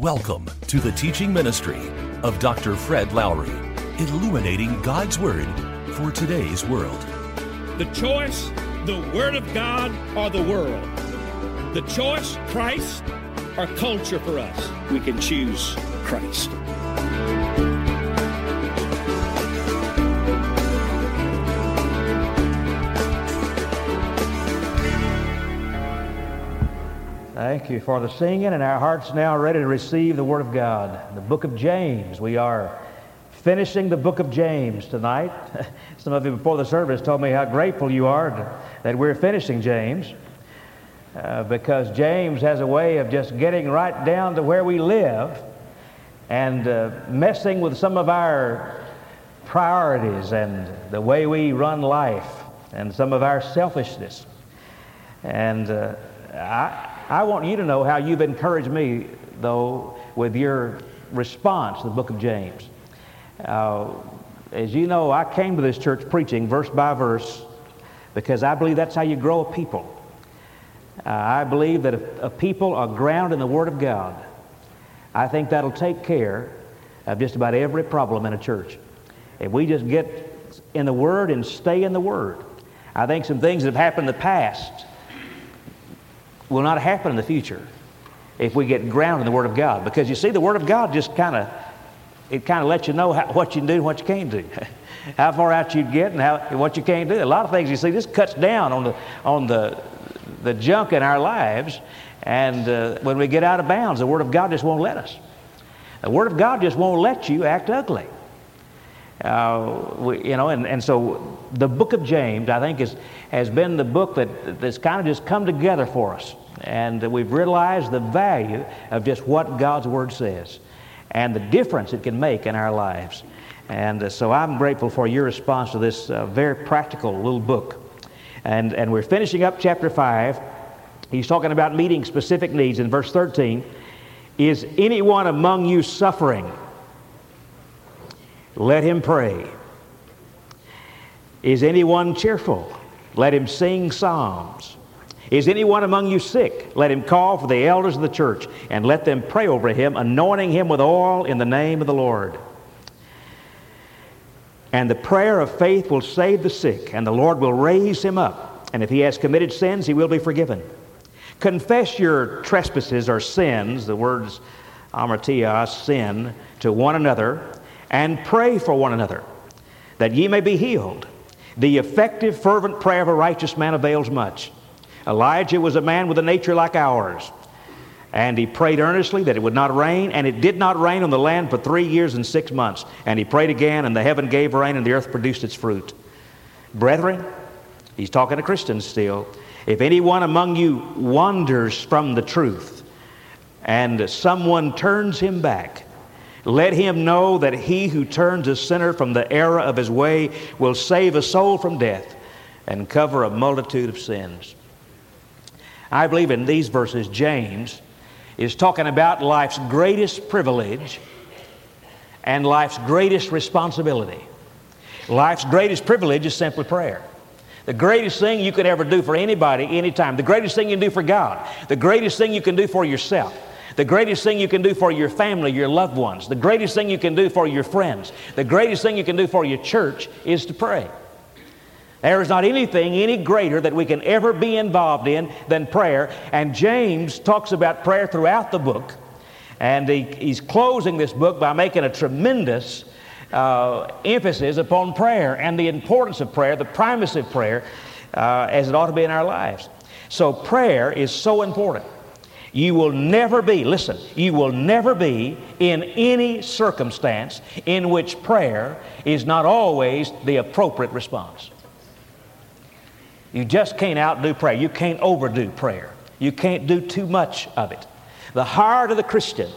Welcome 0.00 0.48
to 0.68 0.78
the 0.78 0.92
teaching 0.92 1.32
ministry 1.32 1.90
of 2.22 2.38
Dr. 2.38 2.76
Fred 2.76 3.12
Lowery, 3.12 3.50
illuminating 3.98 4.80
God's 4.80 5.18
Word 5.18 5.48
for 5.94 6.12
today's 6.12 6.64
world. 6.64 7.00
The 7.78 7.90
choice, 7.92 8.48
the 8.86 9.00
Word 9.12 9.34
of 9.34 9.52
God, 9.52 9.90
or 10.16 10.30
the 10.30 10.44
world. 10.44 10.84
The 11.74 11.82
choice, 11.88 12.38
Christ, 12.46 13.02
or 13.56 13.66
culture 13.74 14.20
for 14.20 14.38
us. 14.38 14.70
We 14.92 15.00
can 15.00 15.20
choose 15.20 15.74
Christ. 16.04 16.48
Thank 27.38 27.70
you 27.70 27.78
for 27.78 28.00
the 28.00 28.08
singing, 28.08 28.46
and 28.46 28.64
our 28.64 28.80
hearts 28.80 29.14
now 29.14 29.38
ready 29.38 29.60
to 29.60 29.66
receive 29.68 30.16
the 30.16 30.24
Word 30.24 30.40
of 30.40 30.52
God. 30.52 31.14
The 31.14 31.20
book 31.20 31.44
of 31.44 31.54
James. 31.54 32.20
We 32.20 32.36
are 32.36 32.76
finishing 33.30 33.88
the 33.88 33.96
book 33.96 34.18
of 34.18 34.28
James 34.28 34.86
tonight. 34.86 35.30
Some 35.98 36.12
of 36.12 36.26
you 36.26 36.32
before 36.32 36.56
the 36.56 36.64
service 36.64 37.00
told 37.00 37.20
me 37.20 37.30
how 37.30 37.44
grateful 37.44 37.92
you 37.92 38.08
are 38.08 38.60
that 38.82 38.98
we're 38.98 39.14
finishing 39.14 39.60
James 39.60 40.14
uh, 41.14 41.44
because 41.44 41.96
James 41.96 42.40
has 42.40 42.58
a 42.58 42.66
way 42.66 42.96
of 42.96 43.08
just 43.08 43.38
getting 43.38 43.70
right 43.70 44.04
down 44.04 44.34
to 44.34 44.42
where 44.42 44.64
we 44.64 44.80
live 44.80 45.40
and 46.30 46.66
uh, 46.66 46.90
messing 47.08 47.60
with 47.60 47.76
some 47.76 47.96
of 47.96 48.08
our 48.08 48.84
priorities 49.44 50.32
and 50.32 50.66
the 50.90 51.00
way 51.00 51.24
we 51.28 51.52
run 51.52 51.82
life 51.82 52.42
and 52.72 52.92
some 52.92 53.12
of 53.12 53.22
our 53.22 53.40
selfishness. 53.40 54.26
And 55.22 55.70
uh, 55.70 55.94
I, 56.34 56.87
I 57.08 57.22
want 57.22 57.46
you 57.46 57.56
to 57.56 57.64
know 57.64 57.84
how 57.84 57.96
you've 57.96 58.20
encouraged 58.20 58.68
me, 58.68 59.06
though, 59.40 59.96
with 60.14 60.36
your 60.36 60.78
response 61.10 61.80
to 61.80 61.84
the 61.84 61.94
book 61.94 62.10
of 62.10 62.18
James. 62.18 62.68
Uh, 63.42 63.94
as 64.52 64.74
you 64.74 64.86
know, 64.86 65.10
I 65.10 65.24
came 65.24 65.56
to 65.56 65.62
this 65.62 65.78
church 65.78 66.06
preaching 66.10 66.46
verse 66.46 66.68
by 66.68 66.92
verse 66.92 67.42
because 68.12 68.42
I 68.42 68.54
believe 68.54 68.76
that's 68.76 68.94
how 68.94 69.02
you 69.02 69.16
grow 69.16 69.40
a 69.40 69.52
people. 69.52 69.94
Uh, 71.06 71.08
I 71.08 71.44
believe 71.44 71.82
that 71.84 71.94
if 71.94 72.02
a 72.20 72.28
people 72.28 72.74
are 72.74 72.86
grounded 72.86 73.34
in 73.34 73.38
the 73.38 73.46
Word 73.46 73.68
of 73.68 73.78
God, 73.78 74.14
I 75.14 75.28
think 75.28 75.48
that'll 75.48 75.70
take 75.70 76.04
care 76.04 76.52
of 77.06 77.18
just 77.18 77.36
about 77.36 77.54
every 77.54 77.84
problem 77.84 78.26
in 78.26 78.34
a 78.34 78.38
church. 78.38 78.78
If 79.38 79.50
we 79.50 79.64
just 79.64 79.88
get 79.88 80.30
in 80.74 80.84
the 80.84 80.92
Word 80.92 81.30
and 81.30 81.46
stay 81.46 81.84
in 81.84 81.94
the 81.94 82.00
Word, 82.00 82.44
I 82.94 83.06
think 83.06 83.24
some 83.24 83.40
things 83.40 83.62
that 83.62 83.72
have 83.72 83.82
happened 83.82 84.08
in 84.10 84.14
the 84.14 84.20
past 84.20 84.84
will 86.48 86.62
not 86.62 86.80
happen 86.80 87.10
in 87.10 87.16
the 87.16 87.22
future 87.22 87.66
if 88.38 88.54
we 88.54 88.66
get 88.66 88.88
grounded 88.88 89.26
in 89.26 89.32
the 89.32 89.36
Word 89.36 89.46
of 89.46 89.54
God. 89.54 89.84
Because 89.84 90.08
you 90.08 90.14
see, 90.14 90.30
the 90.30 90.40
Word 90.40 90.56
of 90.56 90.66
God 90.66 90.92
just 90.92 91.14
kind 91.16 91.36
of 91.36 91.50
it 92.30 92.44
kind 92.44 92.60
of 92.60 92.66
lets 92.66 92.86
you 92.86 92.94
know 92.94 93.12
how, 93.12 93.32
what 93.32 93.54
you 93.54 93.62
can 93.62 93.66
do 93.66 93.74
and 93.74 93.84
what 93.84 94.00
you 94.00 94.06
can't 94.06 94.30
do, 94.30 94.44
how 95.16 95.32
far 95.32 95.50
out 95.52 95.74
you 95.74 95.82
get 95.82 96.12
and 96.12 96.20
how 96.20 96.38
what 96.56 96.76
you 96.76 96.82
can't 96.82 97.08
do. 97.08 97.22
A 97.22 97.24
lot 97.24 97.44
of 97.44 97.50
things 97.50 97.70
you 97.70 97.76
see 97.76 97.90
this 97.90 98.06
cuts 98.06 98.34
down 98.34 98.72
on 98.72 98.84
the 98.84 98.94
on 99.24 99.46
the 99.46 99.82
the 100.42 100.54
junk 100.54 100.92
in 100.92 101.02
our 101.02 101.18
lives, 101.18 101.80
and 102.22 102.68
uh, 102.68 102.98
when 103.00 103.18
we 103.18 103.26
get 103.26 103.42
out 103.42 103.60
of 103.60 103.68
bounds, 103.68 104.00
the 104.00 104.06
Word 104.06 104.20
of 104.20 104.30
God 104.30 104.50
just 104.50 104.64
won't 104.64 104.80
let 104.80 104.96
us. 104.96 105.16
The 106.02 106.10
Word 106.10 106.30
of 106.30 106.38
God 106.38 106.60
just 106.60 106.76
won't 106.76 107.00
let 107.00 107.28
you 107.28 107.44
act 107.44 107.70
ugly. 107.70 108.06
Uh, 109.22 109.94
we, 109.98 110.24
you 110.24 110.36
know, 110.36 110.50
and, 110.50 110.66
and 110.66 110.82
so 110.82 111.38
the 111.54 111.66
book 111.66 111.92
of 111.92 112.04
James, 112.04 112.48
I 112.48 112.60
think, 112.60 112.80
is, 112.80 112.94
has 113.30 113.50
been 113.50 113.76
the 113.76 113.84
book 113.84 114.14
that, 114.14 114.60
that's 114.60 114.78
kind 114.78 115.00
of 115.00 115.06
just 115.06 115.26
come 115.26 115.44
together 115.44 115.86
for 115.86 116.14
us. 116.14 116.36
And 116.60 117.02
we've 117.12 117.32
realized 117.32 117.90
the 117.90 118.00
value 118.00 118.64
of 118.90 119.04
just 119.04 119.26
what 119.26 119.58
God's 119.58 119.86
Word 119.86 120.12
says 120.12 120.60
and 121.12 121.34
the 121.34 121.40
difference 121.40 121.92
it 121.92 122.02
can 122.02 122.18
make 122.18 122.46
in 122.46 122.54
our 122.54 122.70
lives. 122.70 123.22
And 123.68 124.02
uh, 124.02 124.08
so 124.08 124.32
I'm 124.32 124.56
grateful 124.56 124.90
for 124.90 125.06
your 125.06 125.24
response 125.24 125.72
to 125.72 125.78
this 125.78 126.10
uh, 126.10 126.26
very 126.26 126.54
practical 126.54 127.14
little 127.14 127.40
book. 127.40 127.82
And, 128.44 128.72
and 128.72 128.90
we're 128.92 129.02
finishing 129.02 129.42
up 129.42 129.58
chapter 129.58 129.90
5. 129.90 130.38
He's 131.10 131.26
talking 131.26 131.52
about 131.52 131.74
meeting 131.74 132.04
specific 132.04 132.52
needs 132.52 132.78
in 132.78 132.88
verse 132.88 133.12
13. 133.12 133.64
Is 134.38 134.66
anyone 134.76 135.26
among 135.26 135.66
you 135.66 135.82
suffering? 135.82 136.50
Let 138.58 138.82
him 138.82 139.00
pray. 139.00 139.48
Is 141.44 141.62
anyone 141.62 142.16
cheerful? 142.16 142.76
Let 143.14 143.32
him 143.32 143.46
sing 143.46 143.92
psalms. 143.92 144.76
Is 145.30 145.46
anyone 145.46 145.84
among 145.84 146.08
you 146.08 146.18
sick? 146.18 146.72
Let 146.74 146.90
him 146.90 147.04
call 147.04 147.38
for 147.38 147.46
the 147.46 147.68
elders 147.68 147.94
of 147.94 148.02
the 148.02 148.08
church 148.08 148.48
and 148.68 148.84
let 148.84 149.04
them 149.04 149.22
pray 149.22 149.46
over 149.46 149.68
him, 149.68 149.96
anointing 149.96 150.50
him 150.50 150.68
with 150.68 150.80
oil 150.80 151.24
in 151.24 151.38
the 151.38 151.44
name 151.44 151.80
of 151.80 151.86
the 151.86 151.94
Lord. 151.94 152.36
And 154.72 154.90
the 154.90 154.96
prayer 154.96 155.38
of 155.38 155.56
faith 155.56 155.88
will 155.90 156.00
save 156.00 156.42
the 156.42 156.50
sick, 156.50 156.94
and 156.94 157.06
the 157.06 157.12
Lord 157.12 157.38
will 157.38 157.52
raise 157.52 158.02
him 158.02 158.18
up. 158.18 158.70
And 158.72 158.82
if 158.82 158.90
he 158.90 159.00
has 159.00 159.16
committed 159.16 159.52
sins, 159.52 159.86
he 159.86 159.94
will 159.94 160.08
be 160.08 160.18
forgiven. 160.18 160.62
Confess 161.38 161.98
your 161.98 162.42
trespasses 162.42 163.08
or 163.08 163.20
sins, 163.20 163.86
the 163.86 163.94
words 163.94 164.40
hamartia, 164.92 165.68
sin, 165.68 166.34
to 166.60 166.72
one 166.72 166.96
another, 166.96 167.57
and 167.90 168.22
pray 168.24 168.58
for 168.58 168.74
one 168.74 168.92
another, 168.92 169.24
that 169.98 170.14
ye 170.14 170.28
may 170.28 170.40
be 170.40 170.56
healed. 170.56 171.06
The 171.56 171.78
effective, 171.78 172.40
fervent 172.40 172.80
prayer 172.80 173.02
of 173.02 173.08
a 173.08 173.14
righteous 173.14 173.56
man 173.56 173.74
avails 173.74 174.10
much. 174.10 174.52
Elijah 175.06 175.60
was 175.60 175.76
a 175.76 175.80
man 175.80 176.06
with 176.06 176.18
a 176.18 176.22
nature 176.22 176.54
like 176.54 176.76
ours. 176.76 177.32
And 178.12 178.38
he 178.38 178.46
prayed 178.46 178.80
earnestly 178.80 179.24
that 179.24 179.36
it 179.36 179.42
would 179.42 179.54
not 179.54 179.74
rain, 179.74 180.12
and 180.12 180.26
it 180.26 180.40
did 180.40 180.56
not 180.56 180.80
rain 180.80 181.02
on 181.02 181.10
the 181.10 181.18
land 181.18 181.50
for 181.50 181.58
three 181.58 181.86
years 181.86 182.14
and 182.14 182.24
six 182.24 182.50
months. 182.50 182.84
And 183.04 183.18
he 183.18 183.24
prayed 183.24 183.50
again, 183.50 183.84
and 183.84 183.94
the 183.94 184.02
heaven 184.02 184.28
gave 184.28 184.54
rain, 184.54 184.76
and 184.76 184.86
the 184.86 184.92
earth 184.92 185.10
produced 185.10 185.44
its 185.44 185.54
fruit. 185.54 185.92
Brethren, 186.74 187.24
he's 187.96 188.10
talking 188.10 188.36
to 188.36 188.42
Christians 188.42 188.86
still. 188.86 189.26
If 189.66 189.80
anyone 189.80 190.22
among 190.22 190.56
you 190.56 190.78
wanders 190.96 191.82
from 191.82 192.14
the 192.14 192.22
truth, 192.22 192.82
and 193.64 194.08
someone 194.08 194.74
turns 194.74 195.20
him 195.20 195.42
back, 195.42 195.84
let 196.48 196.72
him 196.72 197.04
know 197.04 197.36
that 197.38 197.52
he 197.52 197.88
who 197.88 198.06
turns 198.06 198.48
a 198.48 198.56
sinner 198.56 198.94
from 198.94 199.12
the 199.12 199.30
error 199.30 199.60
of 199.60 199.76
his 199.76 199.90
way 199.90 200.30
will 200.58 200.74
save 200.74 201.14
a 201.14 201.20
soul 201.20 201.58
from 201.58 201.76
death 201.76 202.16
and 202.66 202.88
cover 202.88 203.24
a 203.24 203.30
multitude 203.30 203.90
of 203.90 203.98
sins. 203.98 204.54
I 205.92 206.06
believe 206.06 206.30
in 206.30 206.46
these 206.46 206.68
verses, 206.68 207.06
James 207.08 207.82
is 208.38 208.54
talking 208.54 208.86
about 208.86 209.22
life's 209.22 209.58
greatest 209.68 210.30
privilege 210.30 211.00
and 212.24 212.46
life's 212.46 212.78
greatest 212.78 213.30
responsibility. 213.30 214.24
Life's 215.06 215.44
greatest 215.44 215.84
privilege 215.84 216.24
is 216.24 216.34
simply 216.34 216.64
prayer. 216.64 217.02
The 217.66 217.74
greatest 217.74 218.20
thing 218.20 218.40
you 218.40 218.52
could 218.52 218.64
ever 218.64 218.84
do 218.84 219.02
for 219.02 219.14
anybody, 219.14 219.64
anytime. 219.76 220.16
The 220.16 220.22
greatest 220.22 220.54
thing 220.54 220.70
you 220.70 220.76
can 220.76 220.80
do 220.80 220.90
for 220.90 221.02
God. 221.02 221.46
The 221.68 221.76
greatest 221.76 222.16
thing 222.16 222.32
you 222.32 222.40
can 222.40 222.56
do 222.56 222.66
for 222.66 222.86
yourself. 222.86 223.38
The 223.78 223.84
greatest 223.84 224.24
thing 224.24 224.40
you 224.40 224.48
can 224.48 224.60
do 224.60 224.74
for 224.74 224.90
your 224.90 225.08
family, 225.08 225.52
your 225.52 225.68
loved 225.68 225.96
ones. 225.96 226.26
The 226.26 226.34
greatest 226.34 226.74
thing 226.74 226.90
you 226.90 226.98
can 226.98 227.14
do 227.14 227.30
for 227.30 227.46
your 227.46 227.62
friends. 227.62 228.12
The 228.34 228.42
greatest 228.42 228.82
thing 228.82 228.98
you 228.98 229.04
can 229.04 229.14
do 229.14 229.28
for 229.28 229.44
your 229.44 229.58
church 229.58 230.08
is 230.24 230.46
to 230.46 230.52
pray. 230.52 230.90
There 232.02 232.20
is 232.20 232.28
not 232.28 232.44
anything 232.44 232.94
any 232.94 233.18
greater 233.18 233.60
that 233.60 233.72
we 233.72 233.84
can 233.84 234.02
ever 234.02 234.32
be 234.32 234.56
involved 234.56 235.06
in 235.06 235.32
than 235.46 235.68
prayer. 235.68 236.10
And 236.32 236.56
James 236.56 237.20
talks 237.20 237.52
about 237.52 237.84
prayer 237.84 238.08
throughout 238.08 238.50
the 238.50 238.58
book. 238.58 238.94
And 239.60 239.88
he, 239.88 240.02
he's 240.02 240.40
closing 240.40 240.96
this 240.96 241.12
book 241.12 241.38
by 241.38 241.52
making 241.52 241.84
a 241.84 241.88
tremendous 241.88 242.84
uh, 243.32 243.92
emphasis 244.04 244.56
upon 244.56 244.92
prayer 244.92 245.38
and 245.40 245.56
the 245.56 245.68
importance 245.68 246.20
of 246.20 246.32
prayer, 246.32 246.56
the 246.56 246.64
primacy 246.64 247.20
of 247.20 247.30
prayer, 247.30 247.62
uh, 248.12 248.48
as 248.50 248.68
it 248.68 248.74
ought 248.74 248.86
to 248.86 248.92
be 248.92 249.04
in 249.04 249.12
our 249.12 249.24
lives. 249.24 249.68
So, 250.08 250.32
prayer 250.32 250.90
is 250.90 251.12
so 251.12 251.42
important. 251.42 251.84
You 252.58 252.74
will 252.74 252.90
never 252.90 253.40
be, 253.40 253.62
listen, 253.62 253.98
you 254.16 254.32
will 254.32 254.50
never 254.50 254.92
be 254.92 255.36
in 255.60 255.84
any 255.84 256.42
circumstance 256.42 257.40
in 257.66 257.88
which 257.88 258.20
prayer 258.24 258.82
is 259.04 259.24
not 259.24 259.46
always 259.46 260.10
the 260.24 260.38
appropriate 260.38 260.90
response. 260.90 261.52
You 263.32 263.44
just 263.44 263.78
can't 263.78 263.96
outdo 263.96 264.34
prayer. 264.34 264.54
You 264.54 264.68
can't 264.68 264.98
overdo 264.98 265.50
prayer. 265.50 265.92
You 266.18 266.32
can't 266.32 266.66
do 266.66 266.80
too 266.80 267.06
much 267.06 267.46
of 267.56 267.70
it. 267.70 267.86
The 268.34 268.42
heart 268.42 268.90
of 268.90 268.96
the 268.96 269.04
Christian 269.04 269.52